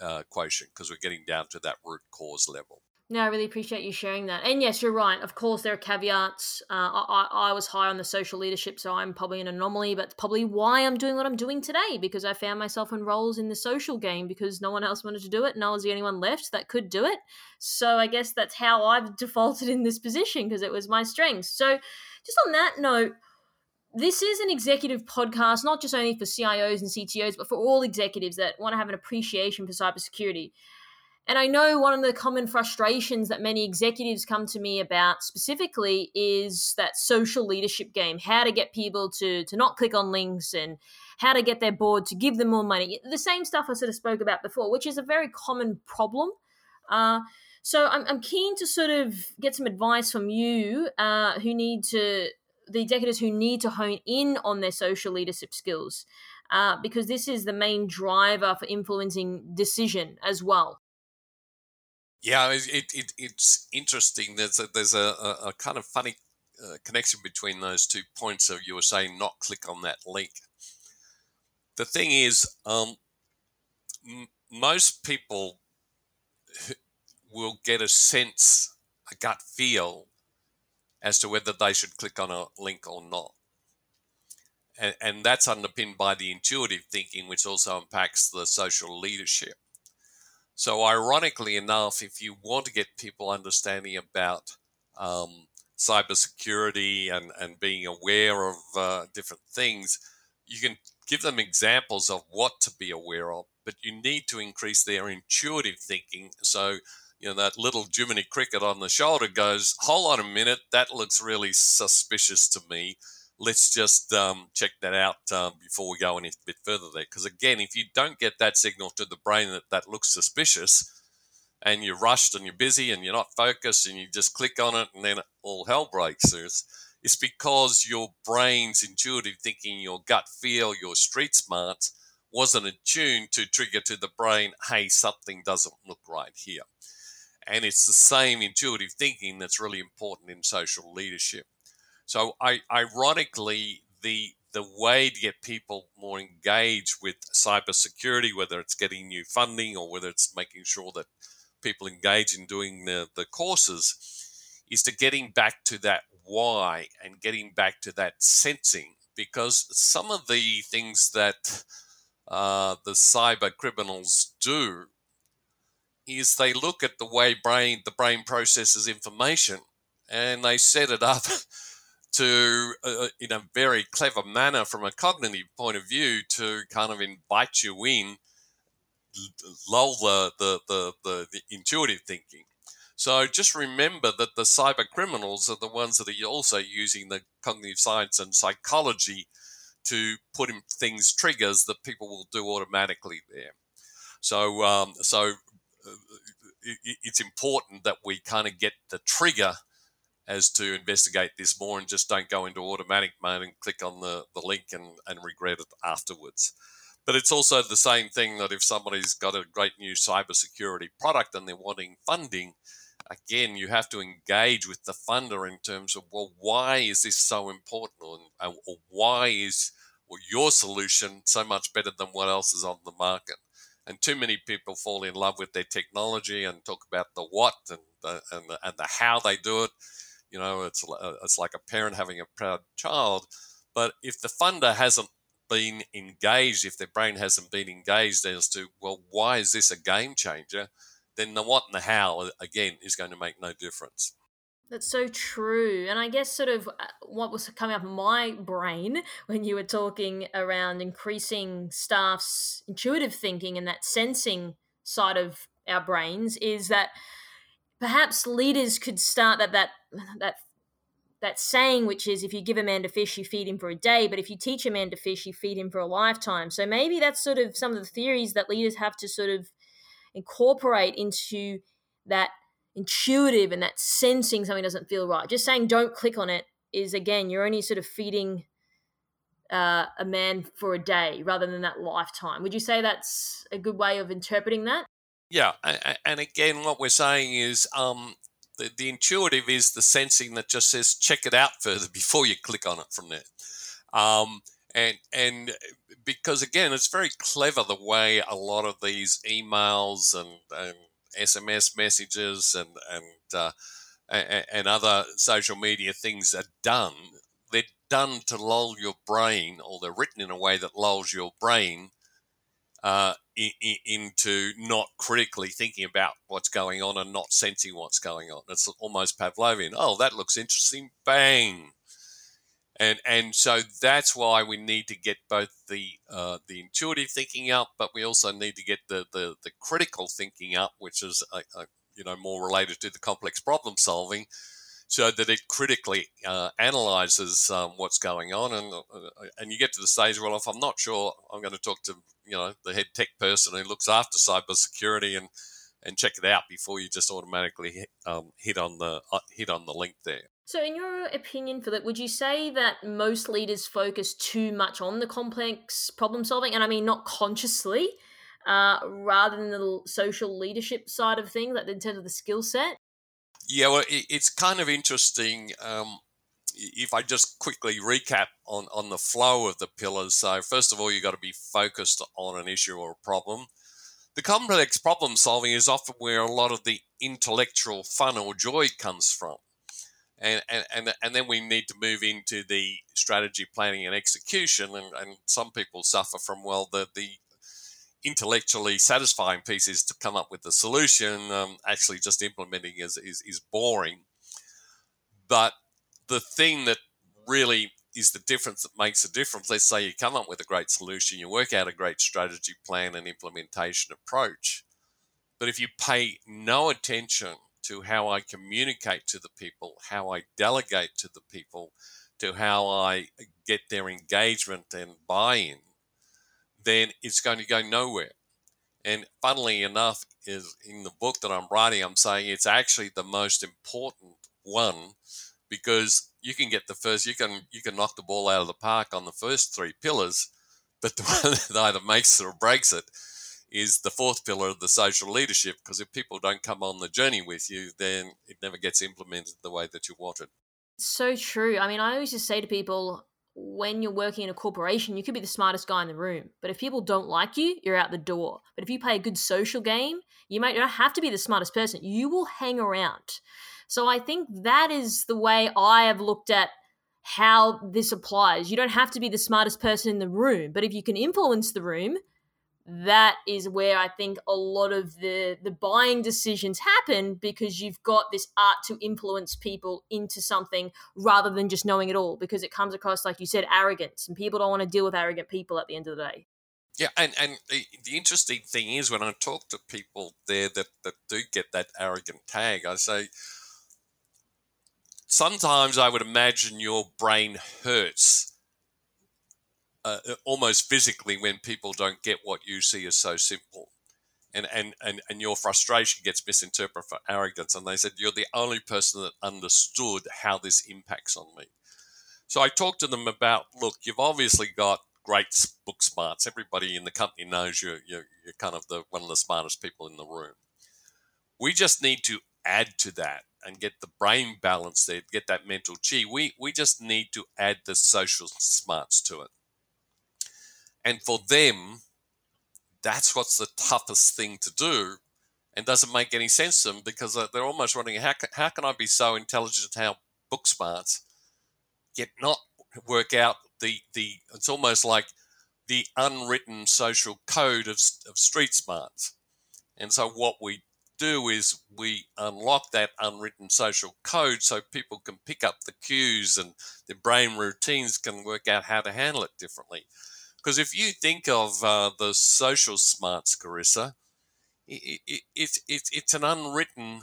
[0.00, 2.82] uh, quotient because we're getting down to that root cause level.
[3.12, 4.42] No, I really appreciate you sharing that.
[4.42, 5.20] And yes, you're right.
[5.20, 6.62] Of course, there are caveats.
[6.70, 10.16] Uh, I, I was high on the social leadership, so I'm probably an anomaly, but
[10.16, 13.50] probably why I'm doing what I'm doing today because I found myself in roles in
[13.50, 15.90] the social game because no one else wanted to do it and I was the
[15.90, 17.18] only one left that could do it.
[17.58, 21.44] So I guess that's how I've defaulted in this position because it was my strength.
[21.44, 21.78] So,
[22.24, 23.12] just on that note,
[23.92, 27.82] this is an executive podcast, not just only for CIOs and CTOs, but for all
[27.82, 30.52] executives that want to have an appreciation for cybersecurity.
[31.28, 35.22] And I know one of the common frustrations that many executives come to me about
[35.22, 40.10] specifically is that social leadership game, how to get people to, to not click on
[40.10, 40.78] links and
[41.18, 43.00] how to get their board to give them more money.
[43.08, 46.30] The same stuff I sort of spoke about before, which is a very common problem.
[46.90, 47.20] Uh,
[47.62, 51.84] so I'm, I'm keen to sort of get some advice from you uh, who need
[51.84, 52.30] to,
[52.66, 56.04] the executives who need to hone in on their social leadership skills.
[56.50, 60.81] Uh, because this is the main driver for influencing decision as well.
[62.22, 64.36] Yeah, it, it, it's interesting.
[64.36, 65.14] There's a, there's a,
[65.46, 66.16] a kind of funny
[66.62, 70.30] uh, connection between those two points of you were saying not click on that link.
[71.76, 72.96] The thing is, um,
[74.08, 75.58] m- most people
[77.30, 78.76] will get a sense,
[79.10, 80.06] a gut feel
[81.02, 83.34] as to whether they should click on a link or not.
[84.78, 89.54] And, and that's underpinned by the intuitive thinking, which also impacts the social leadership.
[90.54, 94.56] So, ironically enough, if you want to get people understanding about
[94.98, 95.46] um,
[95.78, 99.98] cybersecurity and, and being aware of uh, different things,
[100.46, 100.76] you can
[101.08, 105.08] give them examples of what to be aware of, but you need to increase their
[105.08, 106.30] intuitive thinking.
[106.42, 106.78] So,
[107.18, 110.94] you know, that little Jiminy Cricket on the shoulder goes, hold on a minute, that
[110.94, 112.96] looks really suspicious to me
[113.42, 117.02] let's just um, check that out um, before we go any bit further there.
[117.02, 120.88] Because again, if you don't get that signal to the brain that that looks suspicious,
[121.64, 124.74] and you're rushed and you're busy and you're not focused and you just click on
[124.74, 126.64] it and then all hell breaks loose,
[127.02, 131.92] it's because your brain's intuitive thinking, your gut feel, your street smarts
[132.32, 136.62] wasn't attuned to trigger to the brain, hey, something doesn't look right here.
[137.46, 141.46] And it's the same intuitive thinking that's really important in social leadership.
[142.12, 148.74] So, I, ironically, the the way to get people more engaged with cybersecurity, whether it's
[148.74, 151.06] getting new funding or whether it's making sure that
[151.62, 153.96] people engage in doing the, the courses,
[154.70, 158.96] is to getting back to that why and getting back to that sensing.
[159.16, 161.64] Because some of the things that
[162.28, 164.84] uh, the cyber criminals do
[166.06, 169.60] is they look at the way brain the brain processes information
[170.10, 171.22] and they set it up
[172.12, 176.62] to, uh, uh, in a very clever manner, from a cognitive point of view, to
[176.70, 178.16] kind of invite you in,
[179.68, 182.44] lull the, the, the, the, the intuitive thinking.
[182.96, 187.22] So just remember that the cyber criminals are the ones that are also using the
[187.42, 189.26] cognitive science and psychology
[189.84, 193.54] to put in things triggers that people will do automatically there.
[194.20, 195.32] So um, so
[195.86, 195.96] uh,
[197.02, 199.54] it's important that we kind of get the trigger
[200.28, 204.00] as to investigate this more and just don't go into automatic mode and click on
[204.00, 206.54] the, the link and, and regret it afterwards.
[207.04, 211.34] But it's also the same thing that if somebody's got a great new cybersecurity product
[211.34, 212.54] and they're wanting funding,
[213.10, 217.16] again, you have to engage with the funder in terms of, well, why is this
[217.16, 218.00] so important?
[218.40, 219.72] Or, or why is
[220.08, 223.36] well, your solution so much better than what else is on the market?
[223.84, 227.54] And too many people fall in love with their technology and talk about the what
[227.68, 229.70] and the, and the, and the how they do it
[230.32, 233.26] you know, it's uh, it's like a parent having a proud child.
[233.74, 235.08] But if the funder hasn't
[235.48, 239.80] been engaged, if their brain hasn't been engaged as to, well, why is this a
[239.80, 240.68] game changer?
[241.16, 244.14] Then the what and the how, uh, again, is going to make no difference.
[244.70, 245.86] That's so true.
[245.90, 249.54] And I guess sort of uh, what was coming up in my brain when you
[249.54, 256.68] were talking around increasing staff's intuitive thinking and that sensing side of our brains is
[256.68, 256.88] that
[257.82, 259.70] perhaps leaders could start that that
[260.20, 260.36] that
[261.20, 263.68] that saying, which is if you give a man to fish, you feed him for
[263.70, 265.86] a day, but if you teach a man to fish, you feed him for a
[265.86, 266.48] lifetime.
[266.50, 269.50] So maybe that's sort of some of the theories that leaders have to sort of
[270.14, 271.58] incorporate into
[272.06, 272.30] that
[272.76, 275.28] intuitive and that sensing something doesn't feel right.
[275.28, 278.44] Just saying don't click on it is again, you're only sort of feeding
[279.50, 282.42] uh, a man for a day rather than that lifetime.
[282.44, 284.86] Would you say that's a good way of interpreting that?
[285.32, 285.52] Yeah,
[286.04, 288.16] and again, what we're saying is um,
[288.58, 292.34] the, the intuitive is the sensing that just says check it out further before you
[292.42, 293.22] click on it from there.
[293.94, 294.42] Um,
[294.74, 295.52] and and
[296.04, 300.74] because again, it's very clever the way a lot of these emails and and
[301.18, 303.04] SMS messages and and
[303.34, 303.52] uh,
[304.10, 306.92] and other social media things are done,
[307.50, 311.32] they're done to lull your brain, or they're written in a way that lulls your
[311.40, 311.88] brain
[312.82, 313.14] uh,
[313.86, 318.42] into not critically thinking about what's going on and not sensing what's going on.
[318.48, 319.72] It's almost Pavlovian.
[319.74, 320.90] Oh, that looks interesting.
[321.06, 321.70] Bang.
[322.80, 327.50] And, and so that's why we need to get both the uh, the intuitive thinking
[327.50, 331.22] up, but we also need to get the, the, the critical thinking up, which is
[331.32, 334.26] uh, uh, you know more related to the complex problem solving,
[334.92, 339.72] so that it critically uh, analyzes um, what's going on, and uh, and you get
[339.72, 340.20] to the stage.
[340.20, 341.94] Well, if I'm not sure, I'm going to talk to
[342.26, 345.28] you know the head tech person who looks after cybersecurity and
[345.82, 349.48] and check it out before you just automatically hit, um, hit on the uh, hit
[349.48, 350.28] on the link there.
[350.44, 355.00] So, in your opinion, Philip, would you say that most leaders focus too much on
[355.00, 357.88] the complex problem solving, and I mean not consciously,
[358.46, 362.42] uh, rather than the social leadership side of things, like in terms of the skill
[362.42, 362.76] set?
[363.48, 365.52] Yeah, well, it, it's kind of interesting.
[365.60, 365.98] Um,
[366.54, 370.14] if I just quickly recap on, on the flow of the pillars.
[370.14, 373.46] So, first of all, you've got to be focused on an issue or a problem.
[374.14, 378.68] The complex problem solving is often where a lot of the intellectual fun or joy
[378.78, 379.36] comes from.
[380.18, 384.76] And, and, and, and then we need to move into the strategy planning and execution.
[384.76, 387.12] And, and some people suffer from, well, the, the
[388.04, 391.30] intellectually satisfying piece is to come up with the solution.
[391.30, 394.00] Um, actually, just implementing is, is, is boring.
[395.28, 395.52] But
[396.08, 396.78] the thing that
[397.26, 399.50] really is the difference that makes a difference.
[399.50, 402.54] Let's say you come up with a great solution, you work out a great strategy
[402.66, 404.64] plan and implementation approach.
[405.38, 407.34] But if you pay no attention
[407.64, 411.72] to how I communicate to the people, how I delegate to the people,
[412.18, 413.06] to how I
[413.46, 415.58] get their engagement and buy in,
[416.64, 418.12] then it's going to go nowhere.
[418.84, 423.04] And funnily enough, is in the book that I'm writing, I'm saying it's actually the
[423.04, 424.94] most important one
[425.52, 428.46] because you can get the first you can you can knock the ball out of
[428.46, 430.30] the park on the first three pillars
[430.80, 432.84] but the one that either makes it or breaks it
[433.50, 436.88] is the fourth pillar of the social leadership because if people don't come on the
[436.88, 440.30] journey with you then it never gets implemented the way that you want it
[440.78, 443.04] so true i mean i always just say to people
[443.34, 446.30] when you're working in a corporation you could be the smartest guy in the room
[446.40, 448.40] but if people don't like you you're out the door.
[448.54, 451.18] But if you play a good social game you might not have to be the
[451.18, 451.84] smartest person.
[451.84, 453.20] You will hang around.
[453.68, 456.48] So I think that is the way I have looked at
[457.02, 458.50] how this applies.
[458.50, 460.96] You don't have to be the smartest person in the room, but if you can
[460.96, 461.96] influence the room,
[462.66, 467.82] that is where I think a lot of the the buying decisions happen because you've
[467.82, 472.42] got this art to influence people into something rather than just knowing it all because
[472.42, 475.28] it comes across like you said arrogance and people don't want to deal with arrogant
[475.28, 476.26] people at the end of the day.
[476.78, 480.68] Yeah, and, and the, the interesting thing is when I talk to people there that,
[480.84, 483.08] that do get that arrogant tag, I say,
[485.06, 488.31] sometimes I would imagine your brain hurts
[489.84, 493.68] uh, almost physically when people don't get what you see as so simple.
[494.34, 497.54] And, and, and, and your frustration gets misinterpreted for arrogance.
[497.54, 501.44] And they said, You're the only person that understood how this impacts on me.
[502.26, 505.26] So I talked to them about look, you've obviously got great
[505.66, 506.26] book smarts.
[506.26, 509.60] Everybody in the company knows you're, you're, you're kind of the, one of the smartest
[509.60, 510.32] people in the room.
[511.38, 515.46] We just need to add to that and get the brain balance there, get that
[515.46, 516.04] mental chi.
[516.10, 519.28] We we just need to add the social smarts to it.
[520.84, 521.80] And for them,
[522.82, 524.96] that's what's the toughest thing to do
[525.54, 528.48] and doesn't make any sense to them because uh, they're almost wondering how can, how
[528.48, 529.96] can I be so intelligent how
[530.30, 531.02] book smarts
[531.96, 532.38] yet not
[532.88, 535.06] work out the the it's almost like
[535.68, 537.78] the unwritten social code of,
[538.08, 539.14] of street smarts.
[539.78, 540.62] And so what we
[540.98, 546.36] do is we unlock that unwritten social code so people can pick up the cues
[546.36, 546.52] and
[546.86, 549.86] their brain routines can work out how to handle it differently.
[550.42, 553.94] Because if you think of uh, the social smarts, Karissa,
[554.66, 557.02] it, it, it, it it's an unwritten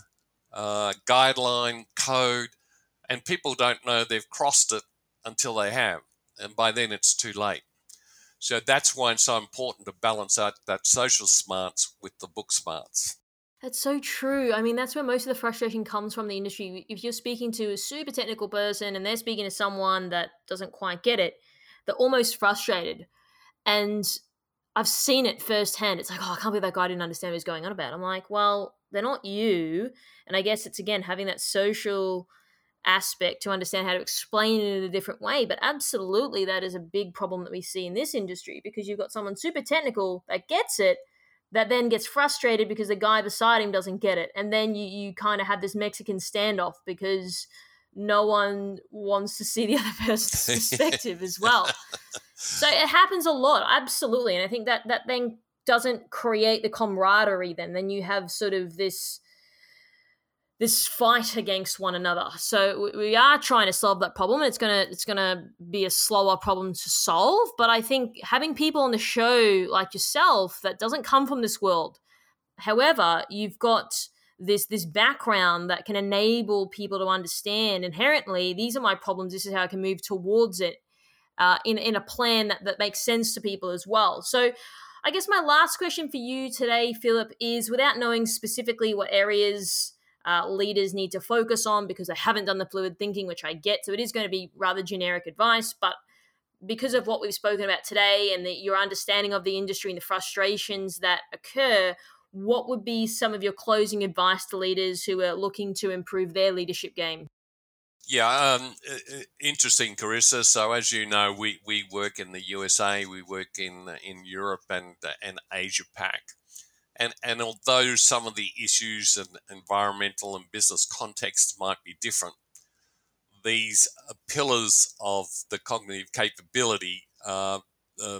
[0.52, 2.50] uh, guideline code,
[3.10, 4.84] and people don't know they've crossed it
[5.24, 6.02] until they have,
[6.38, 7.62] and by then it's too late.
[8.40, 12.52] So that's why it's so important to balance out that social smarts with the book
[12.52, 13.18] smarts.
[13.62, 14.54] That's so true.
[14.54, 16.86] I mean, that's where most of the frustration comes from the industry.
[16.88, 20.72] If you're speaking to a super technical person and they're speaking to someone that doesn't
[20.72, 21.36] quite get it,
[21.86, 23.08] they're almost frustrated.
[23.70, 24.04] And
[24.76, 26.00] I've seen it firsthand.
[26.00, 27.94] It's like, oh, I can't believe that guy didn't understand what he's going on about.
[27.94, 29.92] I'm like, well, they're not you.
[30.26, 32.28] And I guess it's again having that social
[32.84, 35.46] aspect to understand how to explain it in a different way.
[35.46, 38.98] But absolutely, that is a big problem that we see in this industry because you've
[38.98, 40.98] got someone super technical that gets it,
[41.52, 44.32] that then gets frustrated because the guy beside him doesn't get it.
[44.36, 47.46] And then you, you kind of have this Mexican standoff because
[47.94, 51.70] no one wants to see the other person's perspective as well.
[52.42, 54.34] So it happens a lot, absolutely.
[54.34, 57.74] And I think that that then doesn't create the camaraderie then.
[57.74, 59.20] Then you have sort of this
[60.58, 62.30] this fight against one another.
[62.38, 64.42] So we are trying to solve that problem.
[64.42, 68.82] It's gonna it's gonna be a slower problem to solve, but I think having people
[68.84, 72.00] on the show like yourself that doesn't come from this world.
[72.58, 74.08] However, you've got
[74.40, 79.34] this this background that can enable people to understand inherently these are my problems.
[79.34, 80.78] This is how I can move towards it
[81.40, 84.22] uh, in in a plan that that makes sense to people as well.
[84.22, 84.52] So.
[85.02, 89.94] I guess my last question for you today, Phillip, is without knowing specifically what areas
[90.26, 93.54] uh, leaders need to focus on because they haven't done the fluid thinking, which I
[93.54, 93.86] get.
[93.86, 95.96] So it is going to be rather generic advice, but
[96.66, 99.98] because of what we've spoken about today and the, your understanding of the industry and
[99.98, 101.96] the frustrations that occur,
[102.32, 106.34] what would be some of your closing advice to leaders who are looking to improve
[106.34, 107.28] their leadership game?
[108.08, 108.76] Yeah, um,
[109.40, 110.44] interesting, Karissa.
[110.44, 114.64] So, as you know, we, we work in the USA, we work in in Europe
[114.70, 116.22] and and Asia Pac.
[116.98, 122.36] And, and although some of the issues and environmental and business context might be different,
[123.44, 123.88] these
[124.28, 127.62] pillars of the cognitive capability are
[128.04, 128.20] uh,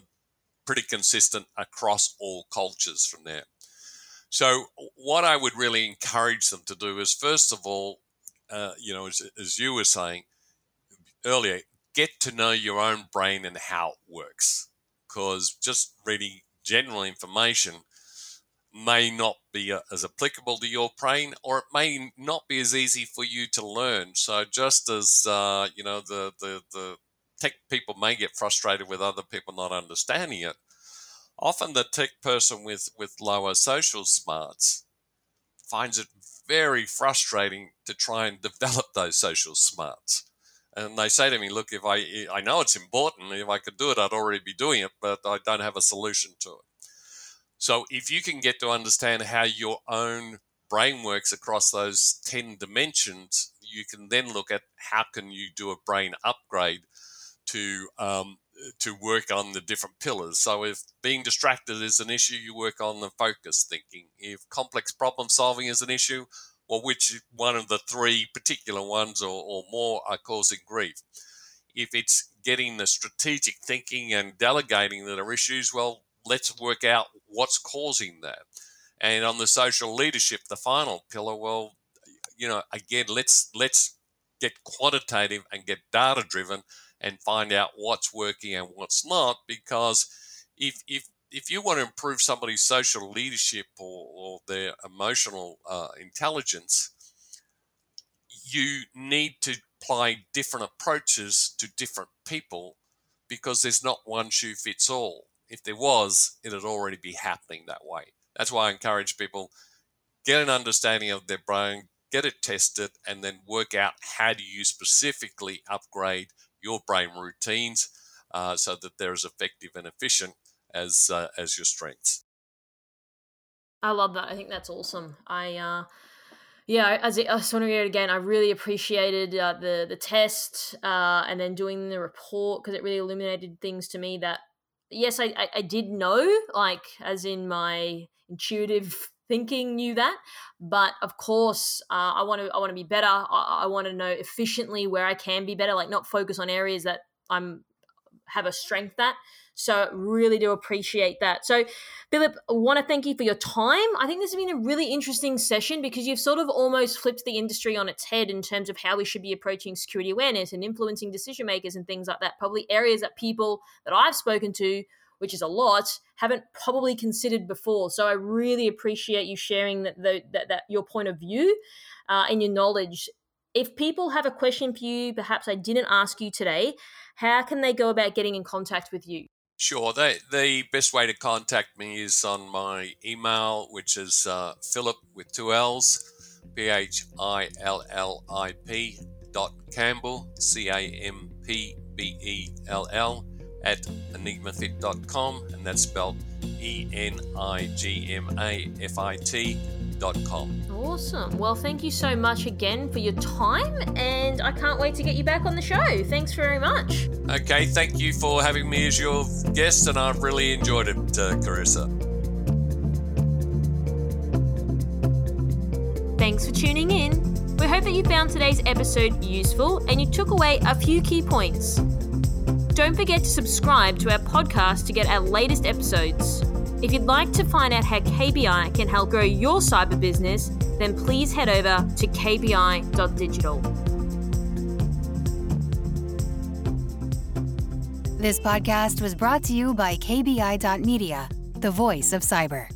[0.66, 3.46] pretty consistent across all cultures from there.
[4.30, 4.66] So,
[4.96, 8.00] what I would really encourage them to do is, first of all,
[8.50, 10.24] uh, you know, as, as you were saying
[11.26, 11.62] earlier,
[11.94, 14.70] get to know your own brain and how it works.
[15.08, 17.76] Because just reading general information
[18.74, 22.76] may not be uh, as applicable to your brain or it may not be as
[22.76, 26.96] easy for you to learn so just as uh, you know the, the the
[27.40, 30.56] tech people may get frustrated with other people not understanding it
[31.40, 34.86] often the tech person with with lower social smarts
[35.70, 36.08] finds it
[36.50, 40.26] very frustrating to try and develop those social smarts.
[40.76, 43.76] And they say to me look if i i know it's important if i could
[43.76, 46.66] do it i'd already be doing it but i don't have a solution to it.
[47.58, 50.40] So if you can get to understand how your own
[50.70, 55.70] brain works across those 10 dimensions, you can then look at how can you do
[55.72, 56.82] a brain upgrade
[57.48, 58.38] to um,
[58.80, 60.40] to work on the different pillars.
[60.40, 64.08] So if being distracted is an issue, you work on the focus thinking.
[64.18, 66.26] If complex problem solving is an issue,
[66.68, 71.02] well, which one of the three particular ones or, or more are causing grief?
[71.74, 77.08] If it's getting the strategic thinking and delegating that are issues, well, let's work out
[77.28, 78.40] what's causing that.
[79.02, 81.78] And on the social leadership, the final pillar, well,
[82.38, 83.98] you know, again, let's let's
[84.40, 86.64] get quantitative and get data driven
[87.02, 89.38] and find out what's working and what's not.
[89.48, 90.08] Because
[90.58, 95.90] if if if you want to improve somebody's social leadership or, or their emotional uh,
[96.00, 96.92] intelligence,
[98.44, 102.78] you need to apply different approaches to different people
[103.28, 107.82] because there's not one shoe fits all if there was, it'd already be happening that
[107.84, 108.04] way.
[108.38, 109.52] That's why I encourage people
[110.26, 114.44] get an understanding of their brain, get it tested, and then work out how do
[114.44, 116.28] you specifically upgrade
[116.62, 117.90] your brain routines
[118.32, 120.36] uh, so that they're as effective and efficient
[120.74, 122.26] as uh, as your strengths.
[123.82, 124.28] I love that.
[124.30, 125.16] I think that's awesome.
[125.28, 125.86] I uh,
[126.68, 129.98] yeah, as I just want to read it again, I really appreciated uh, the the
[129.98, 134.42] test uh, and then doing the report because it really illuminated things to me that
[134.90, 140.18] yes, I, I, I did know, like as in my intuitive thinking knew that
[140.60, 143.88] but of course uh, i want to i want to be better I, I want
[143.88, 147.64] to know efficiently where i can be better like not focus on areas that i'm
[148.26, 149.16] have a strength at
[149.60, 151.46] so really do appreciate that.
[151.46, 151.66] So
[152.12, 153.90] Phillip, I want to thank you for your time.
[154.00, 157.24] I think this has been a really interesting session because you've sort of almost flipped
[157.26, 160.54] the industry on its head in terms of how we should be approaching security awareness
[160.54, 162.40] and influencing decision makers and things like that.
[162.40, 164.84] Probably areas that people that I've spoken to
[165.20, 167.90] which is a lot, haven't probably considered before.
[167.90, 171.58] So I really appreciate you sharing that, that, that your point of view
[172.10, 173.10] uh, and your knowledge.
[173.54, 176.74] If people have a question for you, perhaps I didn't ask you today,
[177.16, 179.28] how can they go about getting in contact with you?
[179.58, 179.92] Sure.
[179.92, 184.96] The, the best way to contact me is on my email, which is uh, Phillip
[185.14, 186.02] with two L's,
[186.56, 188.98] P H I L L I P
[189.32, 193.26] dot Campbell, C A M P B E L L,
[193.64, 193.82] at
[194.14, 196.18] enigmafit.com, and that's spelled
[196.62, 200.62] E N I G M A F I T.com.
[200.72, 201.38] Awesome.
[201.38, 205.16] Well, thank you so much again for your time, and I can't wait to get
[205.16, 206.04] you back on the show.
[206.06, 207.10] Thanks very much.
[207.30, 211.36] Okay, thank you for having me as your guest, and I've really enjoyed it, uh,
[211.36, 211.88] Karissa.
[216.18, 217.30] Thanks for tuning in.
[217.58, 221.22] We hope that you found today's episode useful and you took away a few key
[221.22, 221.82] points.
[222.80, 226.44] Don't forget to subscribe to our podcast to get our latest episodes.
[226.82, 230.50] If you'd like to find out how KBI can help grow your cyber business,
[230.80, 233.60] then please head over to kbi.digital.
[238.18, 242.70] This podcast was brought to you by KBI.media, the voice of cyber.